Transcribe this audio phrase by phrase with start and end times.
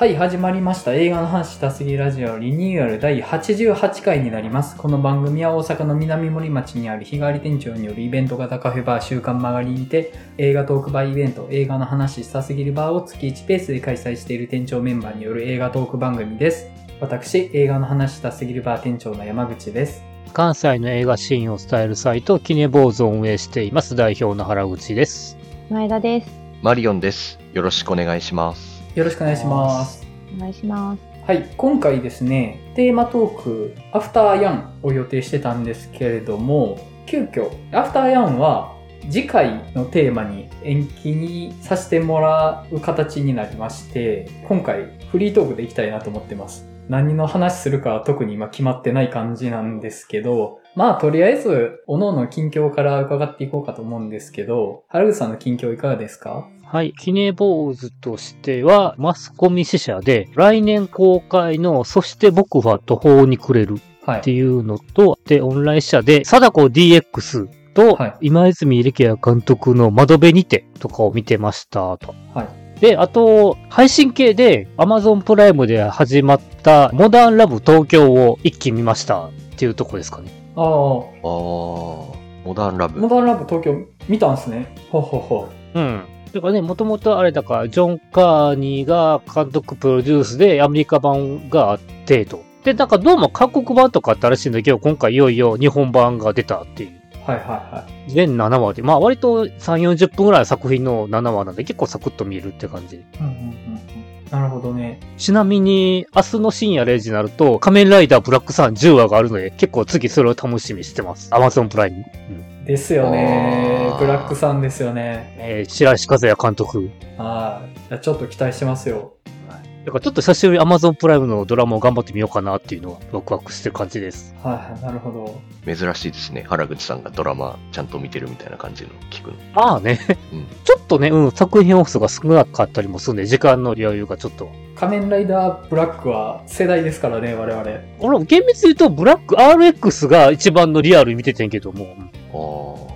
[0.00, 0.94] はい、始まりました。
[0.94, 4.74] 映画の話したすぎラジオリニューアル第88回になります。
[4.78, 16.70] この番組は大阪の南森町にある日替わり店長によるイベント型カフェバー週刊曲がりにて映画トークバーイベント映画の話したすぎるバーを月1ペースで開催している店長メンバーによる映画トーク番組です。
[16.98, 20.02] 私、映画の話したすぎるバー店長の山口です。
[20.32, 23.94] 関西の映画シーンを伝えるサイト、キネ坊主を運営しています。
[23.96, 25.36] 代表の原口です。
[25.68, 26.30] 前田です。
[26.62, 27.38] マリオンです。
[27.52, 28.69] よろしくお願いします。
[28.96, 30.04] よろしくお願いします。
[30.36, 31.02] お願いします。
[31.24, 36.76] はい、今回ですね、テーマトーク、アフターヤンを予定してたんですけれども、
[37.06, 38.74] 急遽、アフターヤンは
[39.08, 46.68] 次回のテーマに延期にさせてもらう形になりまして、今回フリートークでいきたいなと思ってます。
[46.88, 56.48] 何の話するかは特に今決まってない感じなんですけど、まあとりあえず、各々の近況から伺っていこうかと思うんですけど、原口さんの近況いかがですか？
[56.72, 56.92] はい。
[56.92, 64.20] キネ坊主としては、マスコミ支社で、来年公開の、そして僕は途方に暮れるはい。
[64.20, 72.14] っていうのと、で、オンライン支社で、貞子 DX とはい、今泉力也監督の窓辺にてとかを見てましたと。
[72.34, 72.80] はい。
[72.80, 80.30] で、あと、配信系で Amazon プライムで始まったモダンラブ東京を一気に見ましたっていうとこですかね。
[80.54, 81.18] ああ、あー、
[82.44, 83.00] モダンラブ。
[83.00, 84.72] モダンラブ東京見たんすね。
[84.92, 86.04] ほうほうほうん。
[86.30, 92.42] てかね、もともとあれだから、ジョン・カーニーが監督プロデュースでアメリカ版があってと。
[92.64, 96.90] で、なんかどうも韓国版とかあったらしいんだけど、今回いよいよ日本版が出たっていう。
[96.90, 97.30] う。
[97.30, 98.10] はいはいはい。
[98.10, 103.04] 全7話で、まあ割と3、40分ぐらいの作品の7話なんで結構サクッと見えるって感じ。
[103.20, 104.30] うんうんうんうん。
[104.30, 105.00] なるほどね。
[105.16, 111.30] ちなみに、明日の深夜0時になると、仮面ライダーブラックサン10話があるので、結構次それを楽しみにしてます。
[111.32, 111.96] Amazon プライム。
[111.96, 112.00] う
[112.59, 112.59] ん。
[112.70, 115.34] ですよねブラックさんですよね。
[115.38, 116.88] えー、白石和也監督。
[117.18, 117.98] はい。
[117.98, 119.14] ちょっと期待してますよ。
[119.84, 124.34] だからちょっと久しぶりに Amazon プライムのドラマを頑張ってみようかなっていうのはワクワクしてる感じです。
[124.42, 124.82] はいはい。
[124.82, 125.74] なるほど。
[125.74, 126.44] 珍しいですね。
[126.48, 129.36] 原口さんがドラマちゃんと見てるみたいな感じの聞くの。
[129.54, 129.98] まあね、
[130.32, 134.50] うんちょっとね、うん、作品オフ数が少なかったりもするんで、時間の余裕がちょっと。
[134.80, 137.70] 仮面ライダーブラックは世代ですからね、我々。
[137.98, 142.90] 俺も厳密に言うと、ブラック RX が一番のリアル見ててんけども、うんあー。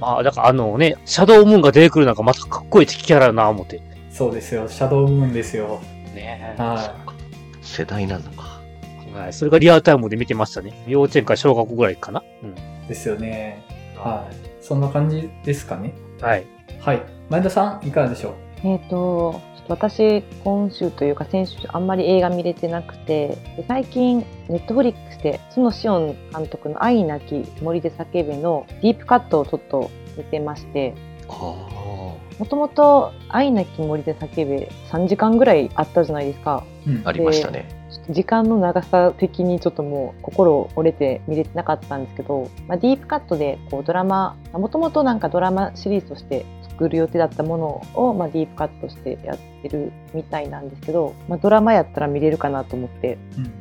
[0.00, 3.82] まあ、だからあのね、シャドウムーンが出てくるなんかまたかっこいい敵キャラやな、思って。
[4.10, 4.66] そうですよ。
[4.66, 5.80] シャドウムーンですよ。
[6.14, 6.94] ねは
[7.60, 8.62] 世代なのか。
[9.14, 9.32] はい。
[9.34, 10.84] それがリアルタイムで見てましたね。
[10.86, 12.22] 幼稚園から小学校ぐらいかな。
[12.42, 12.50] うん。
[12.84, 12.88] い。
[12.88, 13.62] ですよね。
[13.94, 14.64] はい。
[14.64, 15.92] そんな感じですかね。
[16.22, 16.46] はい。
[16.80, 17.02] はい。
[17.28, 18.30] 前田さん、いかがでしょ
[18.64, 18.68] う？
[18.68, 30.94] えっ、と、ちょっと私、今週というか先週、あんまり映画見れてなくて、で最近、ネットフリックスで、角志音監督の愛なき森で叫べのディープカットをちょっと見てまして、
[31.28, 31.32] あ
[32.38, 36.64] もともと愛なき森で叫べ3時間ぐらいあったじゃないですか。
[36.86, 37.08] うんあ。
[37.08, 37.68] ありましたね。
[38.10, 46.44] 時間の長さ的にちょっともう心折れて見れてなかったんですけど、まあ、ディープカットでこうドラマもともとなんかドラマシリーズとして
[46.76, 53.52] 作る予定だったものを、まあ、ディープカットしてやってるみたいなんですけど、まあ、ドラマやったら見れるかなと思ってうんうん。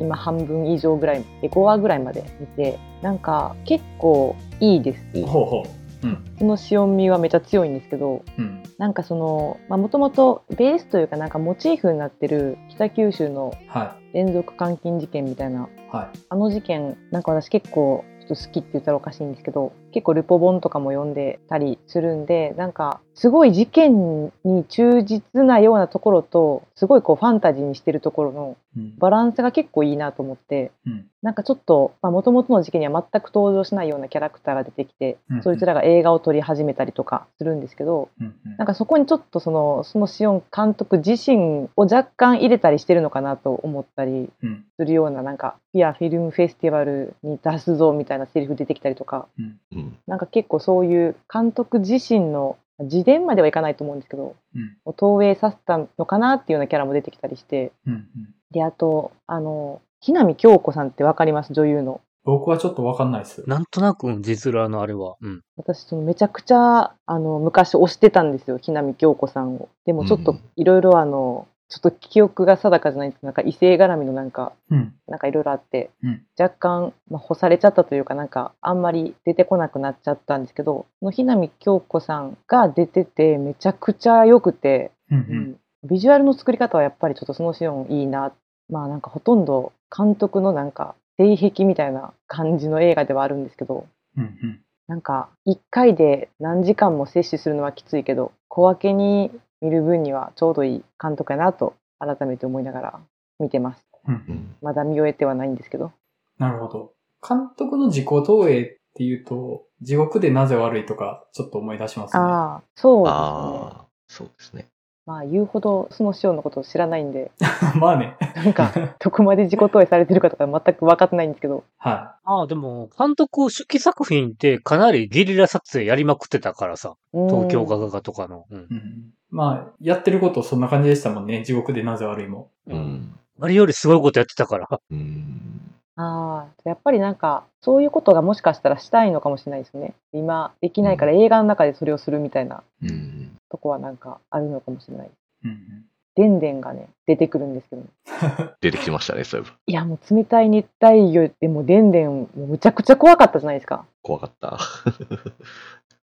[0.00, 5.62] 今半分以上ぐらいで5話ぐらいまで見てなんか結構いいですほうほ
[6.02, 6.06] う。
[6.06, 6.24] うん。
[6.38, 8.62] その塩味はめちゃ強いんですけどうん。
[8.78, 28.56] なんかそのもともとベースというかなんかモチーフになってる北九州のは連続監禁事件みたいないはあの事件なんか私結構ちょっと好きって言ったらおかしいんですけど結構ルポ本とかも読んでたりするんでなんかすごい事件に忠実なようなところとすごいこうファンタジーにしてるところの。
[28.98, 31.06] バランスが結構いいなと思ってうん。
[31.20, 38.56] なんかちょっともともとの事件には全く登場しないようなキャラクターが出てきて、うんそいつらが映画を撮り始めたりとかするんですけどうんうん。
[38.56, 44.64] なんかそこにちょっとそのそのシオン監督自身を若干入れたりしてるのかなと思ったりうん。
[44.76, 49.87] するようななんかピアフィルムフェスティバルに出すぞみたいなセリフ出てきたりとかうん。
[49.88, 49.98] うん。
[50.06, 54.94] なんか結構そういう監督自身の自伝まではいかないと思うんですけどうん。
[54.94, 57.92] 投影させたのかなっていうようなキャラも出てきたりしてうん。
[57.94, 58.04] うん。
[58.52, 62.00] であとあの木南京子さんってわかります女優の？
[62.24, 63.42] 僕はちょっとわかんないです。
[63.46, 65.16] なんとなく、うん、実裏のあれは。
[65.20, 65.40] うん。
[65.56, 74.94] 私そのめちゃくちゃあの昔推してたんですよ木南京子さんをでもちょっとうんいろいろあのちょっと記憶が定かじゃないんですけどなんか異性絡みのなんかうん。
[75.06, 85.18] なんかいろいろあって、うん若干、まあ、干されちゃったというかなんかあんまり出てこなくなっちゃったんですけどその日南京子さんが出ててめちゃくちゃ良くて、うん。
[85.18, 85.26] う。
[85.28, 88.32] うんんビジュアルの作り方はやっぱりちょっとそのシオンいいな
[88.68, 93.86] まあなんかほとんど監督のなんか性癖みたいな感じの映画ではあるんですけど
[94.16, 94.24] うん。
[94.24, 94.60] うん。
[94.88, 103.00] なんか1回で何時間も摂取するのはきついけど小分けに見る分にはちょうどいい監督やなと改めて思いながら
[103.38, 103.84] 見てます。
[104.06, 104.56] うんうん。
[104.62, 105.92] まだ見終えてはないんですけど。
[106.38, 106.92] なるほど。
[107.26, 112.20] 監督の自己投影っていうと、地獄でなぜ悪いとか、ちょっと思い出しますね。
[112.20, 113.16] ああ、そうですね。
[113.16, 114.68] ああ、そうですね。
[115.08, 117.32] まあ言うほどその師匠のことを知らないんで、
[117.80, 118.18] まあね。
[118.36, 121.64] なんか どこまで自己投影されてるかとか全く分かってないんですけど。
[121.78, 126.96] はああ、でも、監督手記作品ってかなりゲリラ撮影やりまくってたからさ。
[127.14, 127.78] 東京が。
[127.78, 128.44] ガガガとかの。
[128.50, 128.66] うんい。
[128.70, 131.44] うん、まあ、やってることそんな感じでしたもんね。
[131.44, 132.50] 地獄でなぜ悪いも。
[132.66, 132.74] う。
[132.74, 133.14] ん。
[133.40, 134.68] あれよりすごいことやってたから。
[134.90, 135.60] うん。
[135.96, 139.94] ああ、やっぱりなんかそういうことがもしかしたらしたいのかもしれないですね。
[140.12, 143.36] 今できないから映画の中でそれをするみたいなうん。
[143.50, 145.10] とこはなんかあるのかもしれない。
[145.44, 145.84] うん
[146.18, 147.84] でんでんがね、出てくるんですけど、
[148.60, 149.56] 出てきてましたね、そういえば。
[149.68, 153.86] いやもう冷たい熱帯魚でもでんでんもうむちゃくちゃ怖かったじゃないですか。
[154.02, 154.58] 怖かった。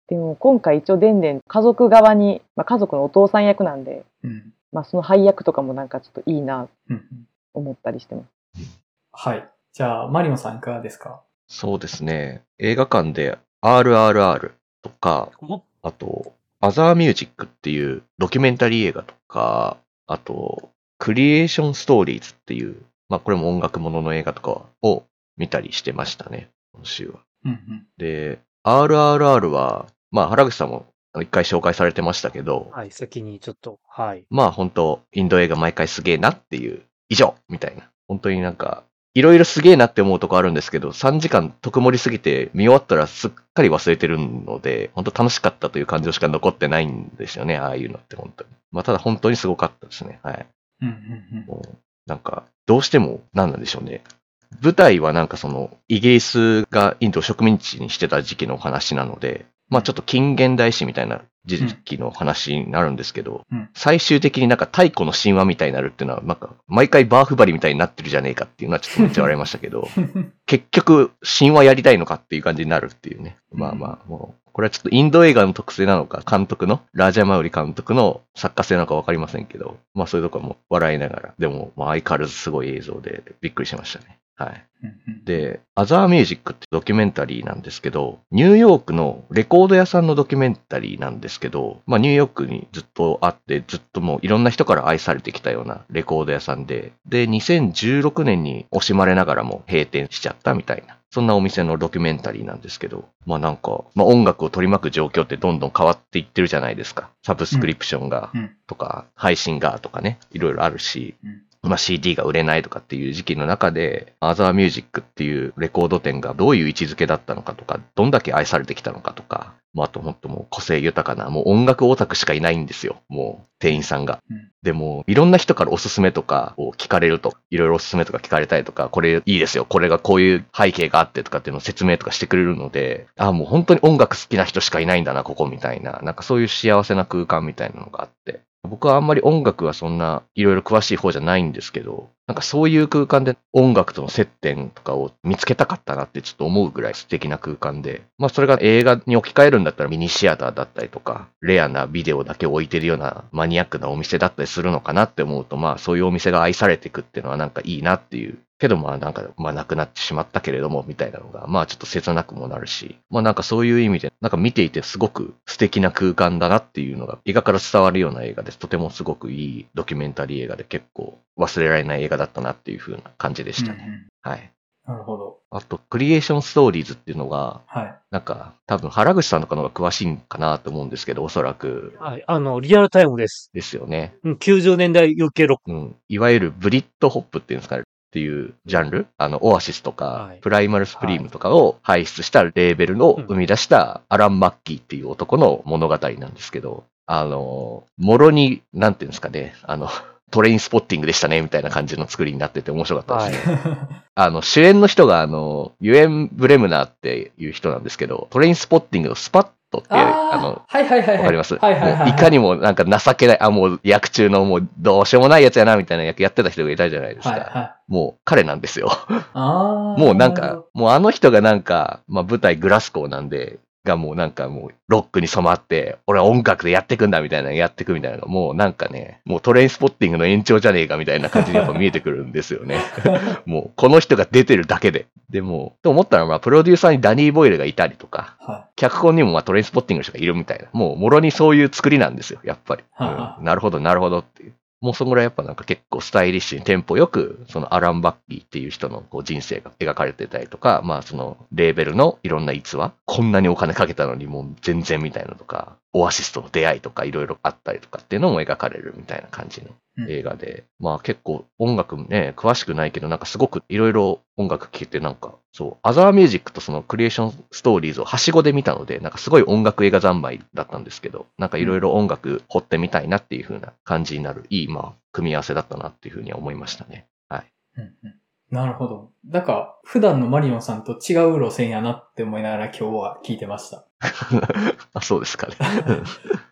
[0.07, 6.67] でも今回一応でんでん家族側に、まあ、家族のお父さん役なんで、うんまあ、その配役とかもなんかちょっといいな
[7.53, 8.27] 思ったりしてます。
[9.11, 9.49] はい。
[9.73, 11.21] じゃあ、マリオさんいかがですか？
[11.47, 12.43] そうですね。
[12.59, 14.51] 映画館で RRR
[14.81, 15.31] とか、
[15.81, 19.77] あと、アザーミュージックっていうドキュメンタリー映画とか、
[20.07, 22.75] あと、クリエーションストーリーズっていう、
[23.09, 25.03] まあこれも音楽ものの映画とかを
[25.37, 27.19] 見たりしてましたね、今週は。
[27.45, 27.87] うんうん。
[27.97, 30.85] で、RRR は、まあ原口さんも
[31.21, 34.25] 一回紹介されてましたけど、はい、先にちょっと、はい。
[34.29, 37.89] まあ本当インド映画毎回すげえなっていう、以上みたいな。
[38.07, 38.83] 本当になんか、
[39.13, 48.49] いろいろすげえなって思うとこあるんですけど、3時間特盛りすぎて見終わったらすっかり忘れてるので、本当楽しかったという感情しか残ってないんですよね、ああいうのって本当に。
[48.71, 50.19] まあただ本当にすごかったですね。
[50.23, 50.45] はい。
[50.81, 51.77] うんうんもう
[52.07, 54.01] なんか、どうしても、なんなんでしょうね。
[54.61, 70.33] 舞台はなんかその、イギリスがインドを植民地にしてた時期の話なので、まあちょっと近現代史みたいな時期の話になるんですけど、うん最終的になんか太古の神話みたいになるっていうのは、なんか、毎回バーフバリみたいになってるじゃねえかっていうのはちょっとめっちゃ笑いましたけど、うん。
[70.47, 73.37] 結局、神話やりたいのかっていう感じになるっていうね。
[73.53, 84.17] まあまあ、もう、これはちょっとインド映画の特性なのか、監督の、ラージャマウリ監督の作家性なのかわかりませんけど、まあそういうとこも笑いながら、でも、まあ相変わらずすごい映像でびっくりしましたね。
[84.37, 84.67] はい。
[85.25, 100.97] で、アザーミュージックってドキュメンタリーなんですけど、ニューヨークのレコード屋さんのドキュメンタリーなんですけど、まあニューヨークにずっとあって、ずっともういろんな人から愛されてきたようなレコード屋さんで、で、2016年に惜しまれながらも閉店しちゃったみたいな。
[101.09, 107.09] そんなお店のドキュメンタリーなんですけど、まあなんか、まあ音楽を取り巻く状況ってどんどん変わっていってるじゃないですか。
[107.25, 111.36] サブスクリプションがうんとか、配信がとかね、いろいろあるし、うん
[111.67, 122.97] まあ CD が売れないとかっていう時期の中で、アザーミュージックっていうレコード店がどういう位置づけだったのかとか、どんだけ愛されてきたのかとか、まああともっともう個性豊かな、もう音楽オタクしかいないんですよ。
[123.09, 124.19] もう店員さんが。
[124.29, 158.37] うんでも、いろんな人からおすすめとかを聞かれると、いろいろおすすめとか聞かれたりとか、これいいですよ、これがこういう背景があってとかっていうのを説明とかしてくれるので、あもう本当に音楽好きな人しかいないんだな、ここみたいな、なんかそういう幸せな空間みたいなのがあって、僕はあんまり音楽はそんないろいろ詳しい方じゃないんですけど、なんかそういう空間で音楽との接点とかを見つけたかったなってちょっと思うぐらい素敵な空間で、まあそれが映画に置き換えるんだったらミニシアターだったりとか、レアなビデオだけ置いてるようなマニアックなお店だったりするのかなって思うと、まあそういうお店が愛されていくっていうのはなんかいいなっていう。
[158.59, 168.57] けどまあなんか、まあなくなってしまったけれども、みたいなのが、まあちょっと切なくもなるし、まあなんかそういう意味で、なんか見ていてすごく素敵な空間だなっていうのが映画から伝わるような映画です。
[168.57, 173.83] とてもすごくいいドキュメンタリー映画で結構忘れられない映画だったなっていう風な感じでしたね。
[173.87, 174.51] うんうんはい。
[174.85, 175.39] なるほど。
[175.51, 177.95] あと、クリエーションストーリーズっていうのが、はい。
[178.09, 182.23] なんか、多分原口さんとかの方が詳しいんかなと思うんですけど、おそらくはい。
[182.25, 183.51] あの、リアルタイムです。
[183.53, 184.15] ですよね。
[184.23, 185.71] うん90年代 UK ロック。
[185.71, 185.95] うん。
[186.07, 187.83] いわゆるブリットポップっていうんですかね。
[187.83, 199.89] っていうジャンルあの、オアシスとか、はいプライマルスクリームとかを輩出したレーベルの生み出したアラン・マッギーっていう男の物語なんですけど、あの、もろに、なんていうんですかね、あの、
[200.29, 203.59] トレインスポッティングでしたね、みたいな感じの作りになってて面白かったですね。
[204.15, 211.17] あの、主演の人が、あの、ユエン・ブレムナーっていう人なんですけど、トレインスポッティングのスパットっていう、ああの、はいはいはいはい。
[211.19, 211.55] わかります？
[211.55, 212.09] はいはいはい。
[212.09, 217.29] いかにもなんか情けない、あ、もう役中のもうどうしようもないやつやな、みたいな役やってた人がいたじゃないですか。
[217.31, 217.71] はいはい。
[217.87, 218.89] もう彼なんですよ。
[218.89, 219.99] ああ。
[219.99, 232.79] もうなんかもうあの人がなんか、まあ舞台グラスコーなんで、がもうなんかもうロックに染まって、俺は音楽でやってくんだみたいな、やってくみたいなのが、もうなんかね、もうトレインスポッティングの延長じゃねえかみたいな感じにやっぱ見えてくるんですよね。
[233.45, 235.07] もうこの人が出てるだけで。
[235.29, 240.65] でも、と思ったらまあプロデューサーにダニー・ボイルがいたりとか、は脚本にもまあトレインスポッティングの人がいるみたいな。
[240.73, 242.83] もう、もろにそういう作りなんですよ、やっぱり。
[242.99, 243.07] うん
[243.41, 244.53] なるほど、なるほどっていう。
[244.79, 277.07] もうそんぐらいやっぱなんか結構スタイリッシュにテンポよく、そのアラン・バッキーっていう人のこう人生が描かれてたりとか、まあそのレーベルのいろんな逸話、こんなにお金かけたのにもう全然みたいなとか、オアシスとの出会いとかいろいろあったりとかっていうのも描かれるみたいな感じのうん映画で、まあ結構音楽ね、詳しくないけどなんかすごくいろいろ音楽聴いてなんか、そう、アザーミュージックとそのクリエーションストーリーズをはしごで見たので、なんかすごい音楽映画三昧だったんですけど、なんかいろいろ音楽掘ってみたいなっていう風な感じになる、いい、まあ、組み合わせだったなっていう風には思いましたね。
[277.27, 277.51] はい。
[277.77, 278.15] うんうん
[278.51, 279.11] なるほど。
[279.25, 283.85] だから、普段のマリオンさんと違う路線やなって思いながら今日は聞いてました。
[284.93, 285.55] あ、そうですかね。
[285.87, 286.03] うん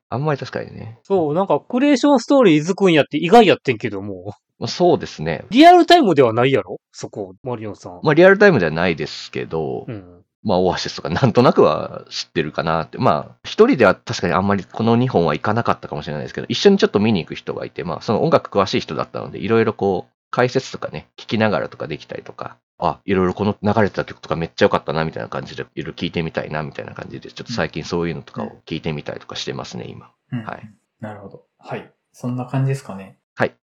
[0.07, 0.99] あんまり確かにね。
[1.03, 5.45] そう、なんかクリエーションストーリーづくんやって意外やってんけども、まあ、そうですね。
[5.49, 6.79] リアルタイムではないやろ？
[6.91, 7.99] そこ、マリオンさん。
[8.03, 10.23] まあリアルタイムではないですけど、うん。
[10.43, 12.99] まあ、オアシスとかなんとなくは知ってるかなって。
[12.99, 30.11] まあ、一人では確かにあんまりこの2本は行かなかったかもしれないですけど、一緒にちょっと見に行く人がいて、まあ、その音楽詳しい人だったので、いろいろこう、解説とかね、聞きながらとかできたりとか、あ、いろいろこの流れてた曲とかめっちゃ良かったな、みたいな感じで、いろいろ聞いてみたいな、みたいな感じで、ちょっと最近そういうのとかを聞いてみたりとかしてますね、今。
[30.33, 30.69] うんはい。
[30.99, 31.45] なるほど。
[31.57, 31.89] はい。
[32.11, 33.17] そんな感じですかね。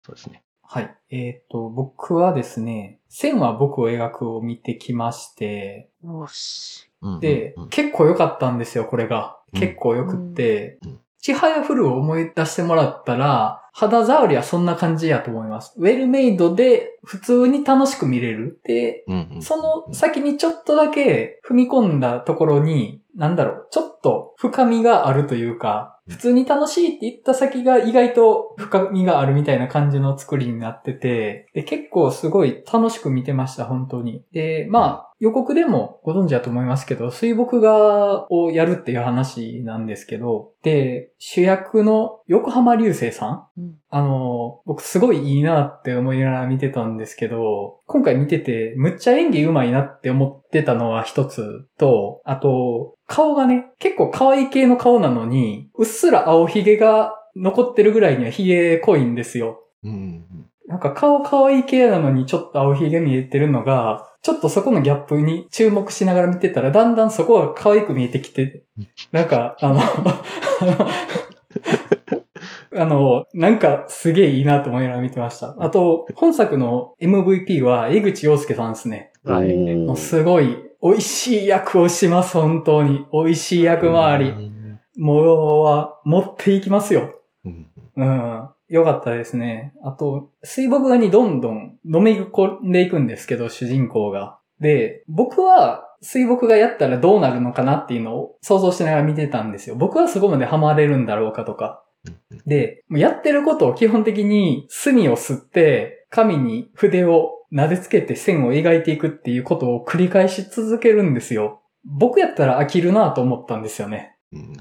[0.06, 0.44] そうですね。
[0.62, 0.96] はい。
[1.10, 6.88] えっ、と、僕はですね、線は僕を描くを見てきまして、よし。
[7.02, 9.38] うんうんうんで、結構良かったんですよ、これが。
[9.52, 11.00] うん結構良くってうん。
[11.20, 15.74] ちはやふるを思い出してもらったら、肌触りはそんな感じやと思います。
[15.76, 18.58] ウェルメイドで普通に楽しく見れる。
[18.64, 34.24] で、うんうんその先にちょっとだけ踏み込んだところに、なんだろう、ちょっと深みがあるというか、普通に楽しいって言った先が意外と深みがあるみたいな感じの作りになってて、で結構すごい楽しく見てました、本当に。
[34.32, 59.62] で、まあ、予告でもご存知だと思いますけど、水墨画をやるっていう話なんですけど、で、主役の横浜流星さんうんあの、僕すごいいいなって思いながら見てたんですけど、今回見ててむっちゃ演技上手いなって思ってたのは一つと、あと、顔がね、結構可愛い系の顔なのに、うっすら青ひげが残ってるぐらいにはひげ濃いんですよ。
[59.82, 68.64] うんうんなんか顔可愛い系なのにちょっと青ひげ見えてるのが、ちょっとそこのギャップに注目しながら見てたら、だんだんそこが可愛く見えてきて、
[69.12, 69.80] なんか、あの、
[72.78, 75.54] あの、なんかすげえいいなと思いながら見てました。
[75.58, 79.12] あと、本作の MVP は江口洋介さんですね。
[79.24, 79.56] はい。
[79.56, 83.06] もうすごい美味しい役をします、本当に。
[83.12, 84.52] 美味しい役回り。
[84.98, 87.20] もうは持っていきますよ。
[87.96, 88.76] うんうん。
[88.76, 89.72] よかったですね。
[89.82, 94.38] あと、水墨画にどんどん飲み込んでいくんですけど、主人公が。
[94.60, 99.76] で、僕は水墨画やったらどうなるのかなっていうのを想像しながら見てたんですよ。
[99.76, 101.82] 僕はそこまでハマれるんだろうかとか。
[102.46, 111.62] で、やってることを基本的に墨を吸って、紙に筆を撫でつけて線を描いていくっていうことを繰り返し続けるんですよ。
[111.84, 114.15] 僕やったら飽きるなと思ったんですよね。
[114.32, 114.52] うん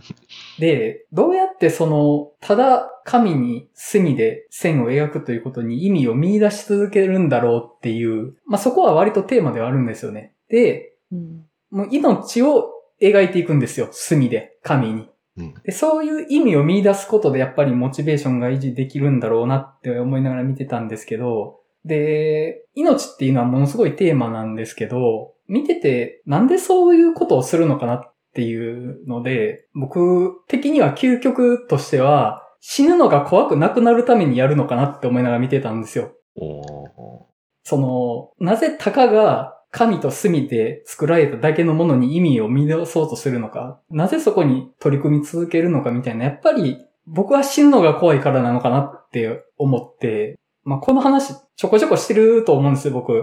[0.59, 10.33] で、どうやってその、ただ紙に墨で線を描くということに意味を見出し続けるんだろうっていう、まあ、そこは割とテーマではあるんですよね。
[10.49, 13.89] で、うんもう命を描いていくんですよ。
[13.91, 15.09] 墨で、紙に。
[15.37, 36.11] うんで、そういう意味を見出すことでやっぱりモチベーションが維持できるんだろうなって思いながら見てたんですけど、で、命っていうのはものすごいテーマなんですけど、見ててなんでそういうことをするのかなっていうので、僕的には究極としては死ぬのが怖くなくなるためにやるのかなって思いながら見てたんですよ。
[37.63, 46.77] その、なぜタカが紙と墨で作られただけのものに意味を見出そうとするのか、なぜそこに取り組み続けるのかみたいな、やっぱり
[47.07, 53.13] 僕は死ぬのが怖いからなのかなって思って、まあ、この話ちょこちょこしてると思うんですよ、僕。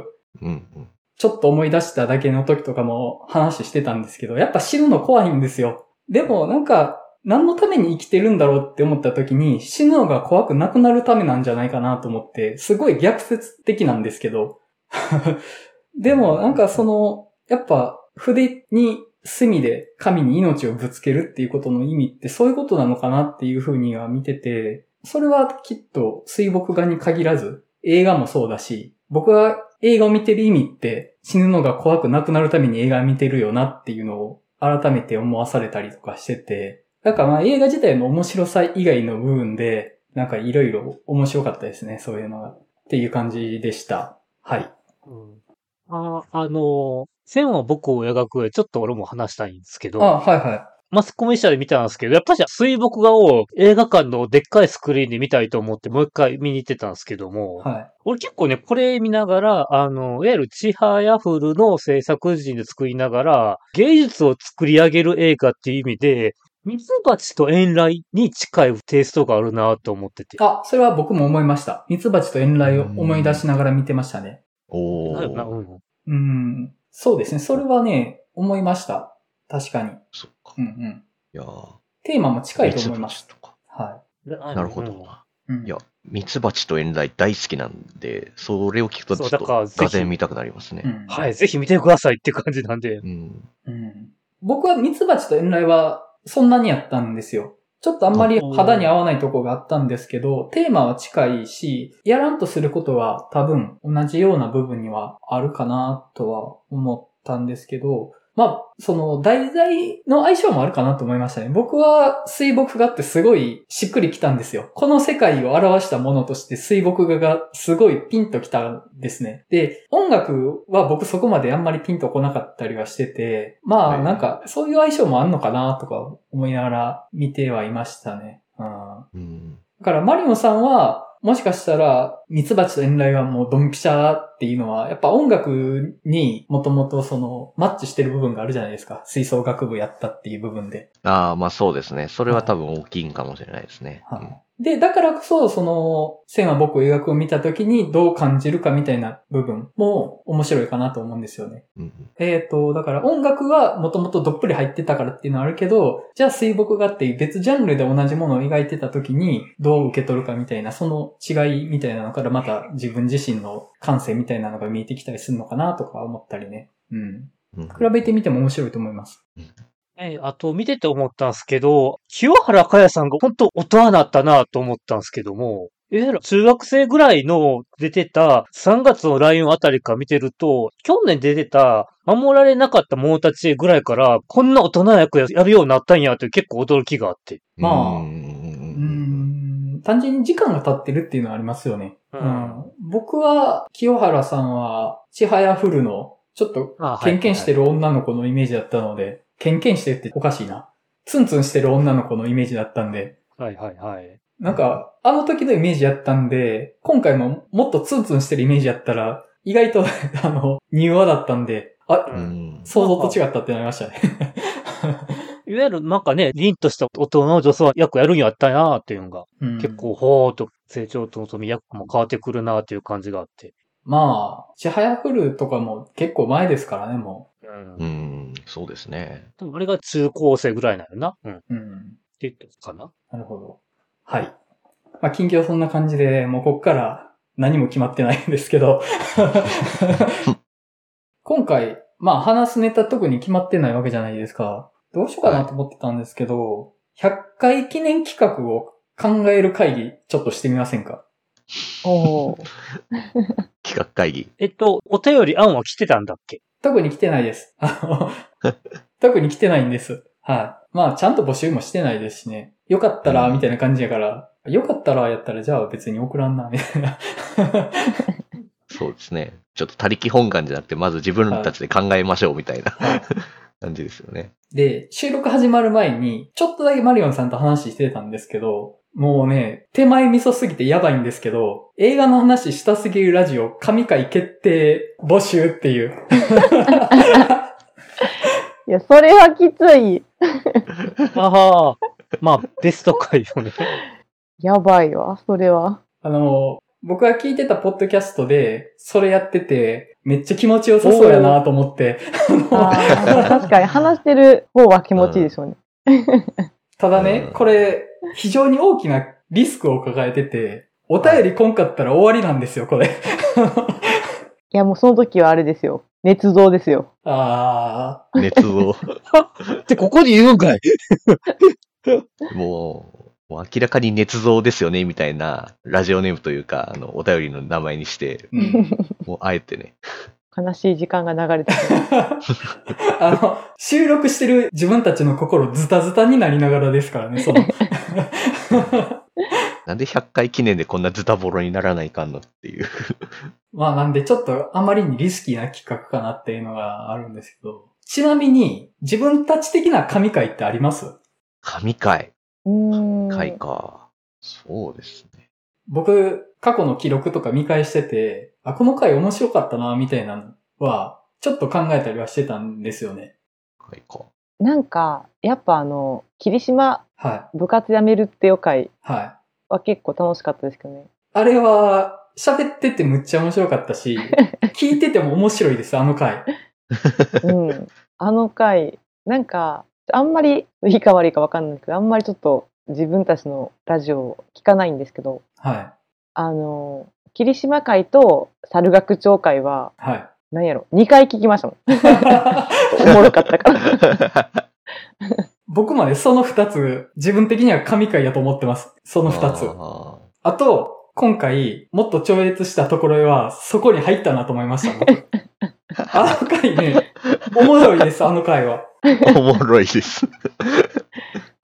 [0.41, 0.89] うんうん
[1.23, 5.87] ちょっと思い出しただけの時とかも話してたんですけど、やっぱ死ぬの怖いんですよ。
[6.09, 14.59] でもなんか、何のために生きてるんだろうって思った時に死ぬのが怖くなくなるためなんじゃないかなと思って、すごい逆説的なんですけど。
[15.97, 42.51] でもなんかその、やっぱ筆に墨で紙に命をぶつけるっていうことの意味ってそういうことなのかなっていうふうには見てて、それはきっと水墨画に限らず映画もそうだし、僕は映画を見てる意味って死ぬのが怖くなくなるために映画を見てるよなっていうのを改めて思わされたりとかしてて、だからまあ映画自体の面白さ以外の部分で、なんかいろいろ面白かったですね、そういうのが。
[42.51, 44.19] っていう感じでした。
[44.43, 44.73] はい。
[45.07, 45.43] うん
[45.89, 57.91] ああの、線は僕を描く上、ちょっと俺も話したいんですけど、あ、はいはマスコミ社で見たんですけど、やっぱり水墨画を映画館のでっかいスクリーンで見たいと思ってもう一回見に行ってたんですけども、はい。
[58.05, 66.35] 俺結構ね、これ見ながら、あの、いわゆるチハヤフルの制作陣で作りながら、芸術を作り上げる映画っていう意味で、
[66.67, 70.37] ミツバチと遠雷に近いテイストがあるなと思ってて。
[70.41, 71.87] あ、それは僕も思いました。
[71.89, 74.43] ミツバチと遠雷を思い出しながら見てましたね。
[74.69, 75.49] おなるなー。
[75.49, 76.75] うんうん。
[76.91, 77.39] そうですね。
[77.39, 79.12] それはね、思いました。
[79.53, 79.91] 確かに。
[80.11, 80.55] そっか。
[80.57, 81.05] うんうん。
[81.35, 81.69] いやー
[82.05, 83.29] テーマも近いと思います。
[83.29, 83.55] とか。
[83.69, 84.93] はななるほど。
[84.93, 84.95] い。
[85.49, 90.83] うん、いや、ミツバチと遠雷大好きなんで、それを聞くとちょっとぜひがぜ見たくなりますね。
[90.85, 92.97] うん、はい、ぜひ見てくださいって感じなんで。
[92.97, 93.49] うん。
[93.67, 94.09] うん。
[94.41, 97.57] 僕はミツバチと遠雷はそんなにやったんですよ。
[97.83, 111.51] ちょっとあんまり肌に合わないとこがあったんですけど、テーマは近いし、やらんとすることは多分同じような部分にはあるかなとは思ったんですけど、まあ、その題材の相性もあるかなと思いましたね。
[111.51, 114.71] 僕は水墨画ってすごいしっくりきたんですよ。
[114.75, 119.45] この世界を表したものとして水墨画がすごいピンときたんですね。
[119.51, 128.41] で、音楽は僕そこまであんまりピンとこなかったりはしてて、まはいあなんかそういう相性もあんのかなとか思いながら見てはいましたね。
[128.59, 129.59] うんうん。
[129.81, 139.03] だから、マリオンさんは、もしかしたら、ミツバチと遠雷はもうドンピシャっていうのは、やっぱ音楽にもともとその、マッチしてる部分があるじゃないですか。
[139.05, 140.91] 吹奏楽部やったっていう部分で。
[141.03, 142.09] ああ、まあそうですね。
[142.09, 144.03] それは多分大きいんかもしれないですね。
[144.09, 144.63] はい。
[144.63, 151.65] で、だからこそ、その、線は僕を描くを見たときにどう感じるかみたいな部分も面白いかなと思うんですよね。
[151.77, 166.71] うんうんえっ、と、だから音楽はもともとどっぷり入ってたからっていうのはあるけど、じゃあ水墨画っていう別ジャンルで同じものを描いてた時にどう受け取るかみたいな、その違いみたいなのからまた自分自身の感性みたいなのが見えてきたりするのかなとか思ったりね。
[166.91, 166.99] うん。
[166.99, 169.27] うん比べてみても面白いと思います。
[169.99, 187.43] えあと、見てて思ったんですけど、清原かやさんが本当大人になったなと思ったんですけども、いわゆる中学生ぐらいの出てた3月のライオンあたりから見てると、去年出てた守られなかった者たちぐらいから、こんな大人役やるようになったんやという結構驚きがあって。
[187.59, 189.83] まあうんうんううんん。
[189.83, 191.99] 単純に時間が経ってるっていうのはありますよね。
[192.13, 192.65] ううんん。
[192.81, 200.69] 僕は、清原さんは、ちはやふるの、ちょっとあケンケンしてる女の子のイメージだったので、ケンケンしてるっておかしいな。
[201.05, 204.21] ツンツンしてる女の子のイメージだったんで、はいはいはい。
[204.41, 209.85] なんか、あの時のイメージやったんで、今回ももっとツンツンしてるイメージやったら、意外と、
[210.23, 214.01] あの、柔和だったんで、あ、うん想像と違ったってなりましたね。
[215.53, 223.55] いわゆるなんかね、凛とした大人の女装役やるんやったなっていうのが、うん結構ほーっと成長ととみ役も変わってくるなっていう感じがあって。
[223.85, 229.27] まあ、ちはやふるとかも結構前ですからね、もうんうん、そうですね。
[229.37, 231.15] 多分あれが中高生ぐらいなのな。
[231.25, 231.35] うん。
[231.35, 231.43] っう。
[231.51, 231.97] うん。
[232.19, 232.93] て言ったかな。
[233.11, 233.61] なるほど。
[234.05, 234.35] はい。
[235.03, 238.81] まあ、近況そんな感じで、もうこっから何も決まってないんですけど。
[241.25, 244.72] 今回、まあ話すネタ特に決まってないわけじゃないですか。
[244.93, 251.05] どうしようかなと思ってたんですけど、100回記念企画を考える会議、ちょっとしてみませんか？
[251.85, 252.37] おー
[253.63, 254.31] 企画会議。
[254.39, 256.41] えっと、お便り案は来てたんだっけ？
[256.63, 257.57] 特に来てないです。
[259.01, 260.05] 特に来てないんです。
[260.21, 260.77] はい。
[260.77, 262.55] まあ、ちゃんと募集もしてないですしね。
[262.69, 266.99] よかったら、みたいな感じやから、よかったらやったら、じゃあ別に送らんな、みたいな。
[268.71, 269.33] そうですね。
[269.55, 272.73] ちょっと他力本願じゃなくて、まず自分たちで考えましょうみたいな
[273.63, 274.33] 感じですよね。
[274.53, 285.93] で、収録始まる前に、ちょっとだけマリオンさんと話してたんですけど、もうね、手前味噌すぎてやばいんですけど、映画の話したすぎるラジオ、神回決定募集っていう。
[288.69, 290.05] いや、それはきつい。
[291.17, 291.77] ああ、
[292.21, 293.53] まあ、ベスト回よね。
[294.41, 295.81] やばいわ、それは。
[296.03, 301.99] あの、僕が聞いてたポッドキャストで、それやってて、めっちゃ気持ちよさそうやなと思って、
[302.51, 305.57] 確かに話してる方は気持ちいいでしょうね。
[306.79, 312.91] ただねう、んこれ、非常に大きなリスクを抱えてて、お便り来んかったら終わりなんですよ、これ。
[314.51, 315.85] いや、もうその時はあれですよ。
[316.05, 316.93] 捏造ですよ。
[317.05, 318.73] あ熱を。
[318.73, 320.61] って、 ここに言うんかい
[322.35, 323.02] もう、
[323.33, 329.75] もう明らかに捏造ですよね、みたいな、ラジオネームというか、あの、お便りの名前にして、ー、うんもうあえてね。
[330.37, 331.77] 悲しい時間が流れてくる。
[333.01, 337.41] あの、収録してる自分たちの心ズタズタになりながらですからね、その。
[339.67, 342.67] なんで100回記念でこんなズタボロにならないかんのっていう。
[343.55, 350.99] まあなんでちょっとあまりにリスキーな企画かなっていうのがあるんですけど、ちなみに、自分たち的な神回ってあります？
[351.41, 352.13] 神回。
[352.45, 353.09] うーん。
[353.09, 353.89] 回か。
[354.21, 355.31] そうですね。
[355.69, 363.17] 僕、過去の記録とか見返してて、あ、この回面白かったな、みたいなのは、ちょっと考えたりはしてたんですよね。
[363.59, 364.01] 回か。
[364.41, 368.71] なんか、やっぱあの、霧島は部活やめるってよ回い。
[368.81, 369.13] はい。
[369.49, 370.87] は結構楽しかったですけどね。
[371.13, 373.97] あれは、喋っててむっちゃ面白かったし、
[374.55, 376.25] 聞いてても面白いです、あの回。
[377.23, 377.69] うん。
[377.99, 385.75] あの回、なんか、あんまりいいか悪いかわかんないけど、あんまりちょっと自分たちのラジオを聞かないんですけど、は
[386.15, 389.91] あの、霧島会と猿楽町会は、い。
[389.91, 390.09] はい。
[390.31, 391.57] 何やろ、2回聞きましたもん。
[392.91, 394.49] おもろかったから。
[395.47, 398.75] 僕もね、その二つ、自分的には神回やと思ってます。
[398.85, 399.47] その二つ。
[399.47, 405.09] ああと、今回、もっと超越したところへは、そこに入ったなと思いました、僕。
[405.93, 406.93] あの回ね、
[407.37, 408.65] おもろいです、あの回は。
[408.83, 410.07] ー おもろいです。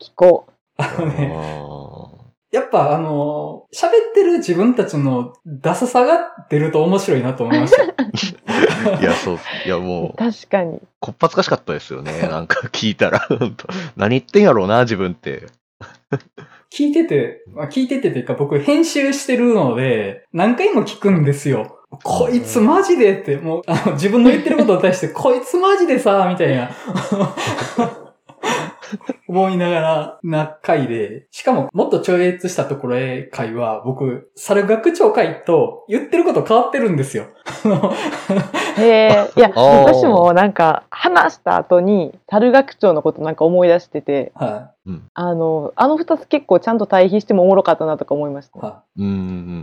[0.01, 0.47] 聞こ
[0.77, 2.09] あのね、あ
[2.51, 7.83] やっぱあの、喋ってる自分たちのダサさが出ると面白いなと思いました。
[7.83, 9.39] ー いや、そう。
[9.67, 9.81] いや、う。
[9.83, 10.81] もう、確かに。
[11.01, 12.23] こっぱずかしかったですよね。
[12.23, 13.29] なんか聞いたら。
[13.97, 15.47] 何言ってんやろうな、自分って。
[16.73, 21.78] 聞いてて、まあ、聞いててっていうか僕編集してるので、何回も聞くんですよ。
[21.91, 26.71] こいつマジでって、もう、あの、自分の言ってることに対して、 こいつマジでさ、みたいな。
[29.27, 37.27] 思いながらな回で、しかももっと超越したところへ回は、僕、猿学長会と言ってること変わってるんですよ。
[37.65, 37.93] あの
[38.79, 44.71] へえ、いや、 私もなんか話した後に猿学長のことなんか思い出してて、は
[45.15, 48.51] あの、あの二つ結構ちゃんと対比してもおもろかったなとか思いましい。
[48.51, 48.59] た。
[48.59, 49.13] はうんうんう
[49.61, 49.63] ん。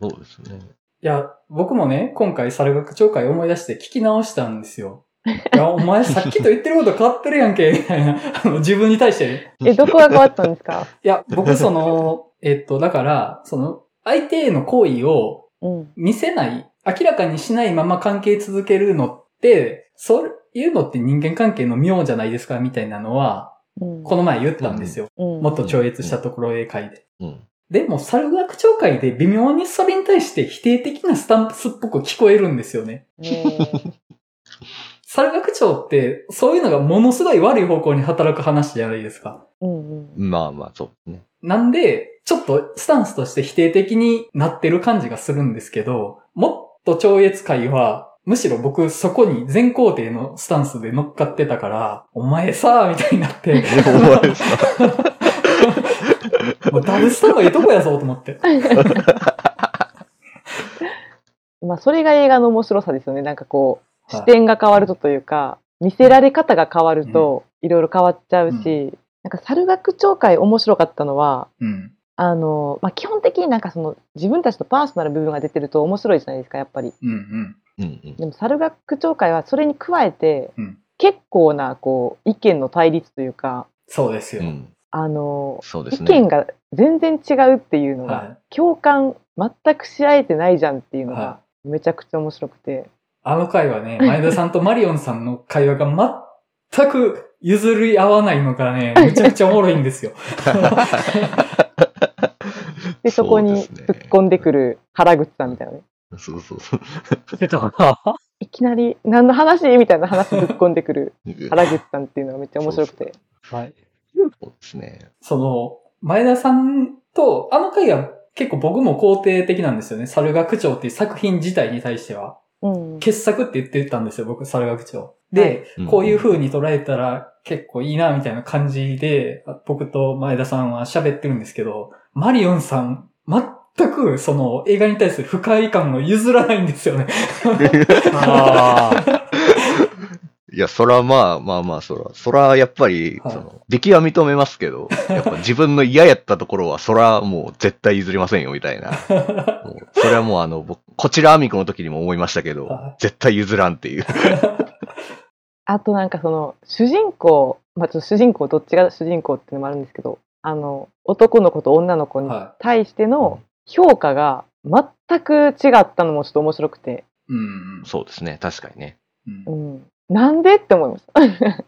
[0.00, 0.60] そうですね。
[1.02, 1.06] い。
[1.06, 5.04] いや、僕もね、今回猿学長会思い出して聞き直したんですよ。
[5.54, 8.16] いや、 お前さっきと言ってること変わってるやんけ、みたいな。
[8.44, 9.54] あの自分に対してね。
[9.64, 10.86] え、どこが変わったんですか？
[11.02, 15.92] いや、僕その、えっと、だから、その、相手への行為をうん。
[15.96, 24.02] 見せない、明らかにしないまま関係続けるのって、そういうのって人間関係の妙じゃないですか、みたいなのは、うん。
[24.02, 25.06] この前言ったんですよ。
[25.16, 27.06] うんもっと超越したところへ会で。
[27.72, 27.82] うん。
[27.82, 33.06] でも、猿学長会で微妙にそれに対して否定的なスタンプスっぽく聞こえるんですよね。
[33.18, 33.44] ね
[35.06, 39.46] 猿学長って、そういうのがものすごい悪い方向に働く話じゃないですか。
[39.60, 40.30] えうんうん。
[40.30, 41.22] まあまあ、そうですね。
[41.42, 55.11] なんで、ちょっとスタンスとして否定的になってる感じがするんですけど、もっと超越会は、むしろ僕そこに全肯定のスタンスで乗っかってたから、お前さみたいになって、 お前さ
[56.80, 58.38] ダブスタのええとこやぞと思って。
[61.64, 63.22] まあ、それが映画の面白さですよね。
[63.22, 71.92] なんかこう、はい視点が変わるとというか、見せられ方が変わると、いろいろ変わっちゃうし、なんか猿学長会面白かったのは、うん。
[72.16, 76.92] あの、まあ、基本的になんかその自分たちのパーソナル部分が出てると面白いじゃないですか、やっぱり。
[77.02, 77.56] うんうん。
[77.78, 78.16] うんうん。
[78.16, 84.44] でも猿学長会はそれに加えて、うん結構なこう意見の対立というか、そうですよ。
[84.92, 85.00] うん。
[85.00, 86.20] あの、意そうですね。
[86.20, 88.36] 見が全然違うっていうのが、はい。
[88.50, 92.88] 共感全くし合えてないじゃんっていうのはがめちゃくちゃ面白くて。
[93.24, 96.26] あの会はね、前田さんとマリオンさんの会話が
[96.74, 100.12] 全く譲り合わないのがね、 めちゃくちゃおもろいんですよ。
[103.02, 105.80] で、そこに突っ込んでくる原口さんみたいなね。
[106.18, 106.80] そうそうそう。
[107.38, 107.98] 出たか
[108.38, 109.68] いきなり、何の話？
[109.78, 111.14] みたいな話突っ込んでくる
[111.48, 113.12] 原口さんっていうのがめっちゃ面白くて。
[113.50, 113.74] なはい。
[114.14, 115.10] そうですね。
[115.20, 120.06] その、前田さんと、あの回は結構僕も肯定的なんですよね。
[120.06, 122.38] 猿学長っていう作品自体に対しては。
[122.62, 123.00] うん。
[123.00, 125.14] 傑作って言ってたんですよ、僕、猿学長。
[125.32, 137.06] で、うんこういう風に捉えたら結構いいな、みたいな感じで、僕と前田さんは喋ってるんですけど、マリオンさん、全くその映画に対する不快感を譲らないんですよね。
[138.12, 139.21] ああ。
[140.54, 148.92] いや、そらまあまあまあ、そら、そらやっぱり、はいその、出来は認めますけど、 やっぱ自分の嫌やったところは、そらもう絶対譲りませんよ、みたいな。
[149.92, 154.04] それはもうあの、僕、こちらアミコの時にも思いましたけどはい、絶対譲らんっていう。
[155.64, 167.32] あとなんかその、主人公、まあちょっと主人公、どっちが主人公っていうのもあるんですけど、あの、男の子と女の子には対しての評価が全く違ったのもちょっと面白くて、い。
[167.32, 167.36] う
[167.80, 167.82] ん。
[167.86, 168.98] そうですね、確かにね。
[169.46, 169.86] うんうん。
[170.08, 171.20] なんでって思いました。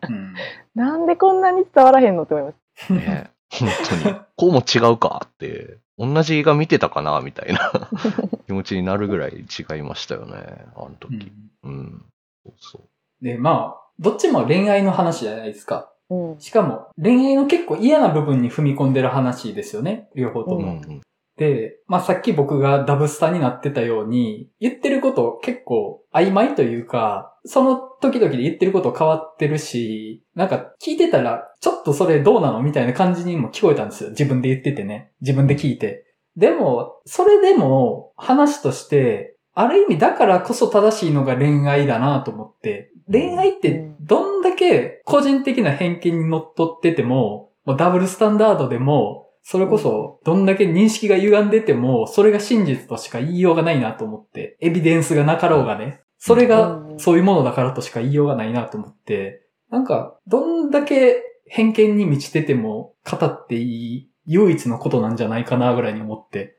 [0.08, 0.34] うん
[0.74, 3.68] なんでこんなに伝わらへんのって思いましね本
[4.02, 4.16] 当に。
[4.36, 7.88] こうも違うかって、同じ映画見てたかな、みたいな
[8.46, 11.14] 気持ちになるぐらい違いましたよね、あのう時。
[11.14, 12.04] んうん。
[12.44, 13.24] そうそう。
[13.24, 15.92] で、まあ、どっちも恋愛の話じゃないですか。
[16.10, 16.40] うん。
[16.40, 20.08] しかも、恋愛の結構嫌な部分に踏み込んでる話ですよね。
[20.16, 20.72] 両方とうも。
[20.72, 21.00] ん
[21.36, 34.10] で、まあさっき僕がダブスタになってたように、言ってること結構曖昧というか、その時々で言ってること変わってるし、なんか聞いてたら、ちょっとそれどうなのみたいな感じにも聞こえたんですよ。
[34.10, 35.10] 自分で言っててね。
[35.20, 36.06] 自分で聞いて。
[36.36, 66.56] でも、それでも話として、ある意味だからこそ正しいのが恋愛だなと思って、恋愛ってどんだけ個人的な偏見にのっとってても、もうダブルスタンダードでも、それこそどんだけ認識が歪んでても、それが真実としか言いようがないなと思って、エビデンスがなかろうがね、それがそういうものだからとしか言いようがないなと思って、なんか、どんだけ偏見に満ちてても語っていい唯一のことなんじゃないかなぐらいに思って。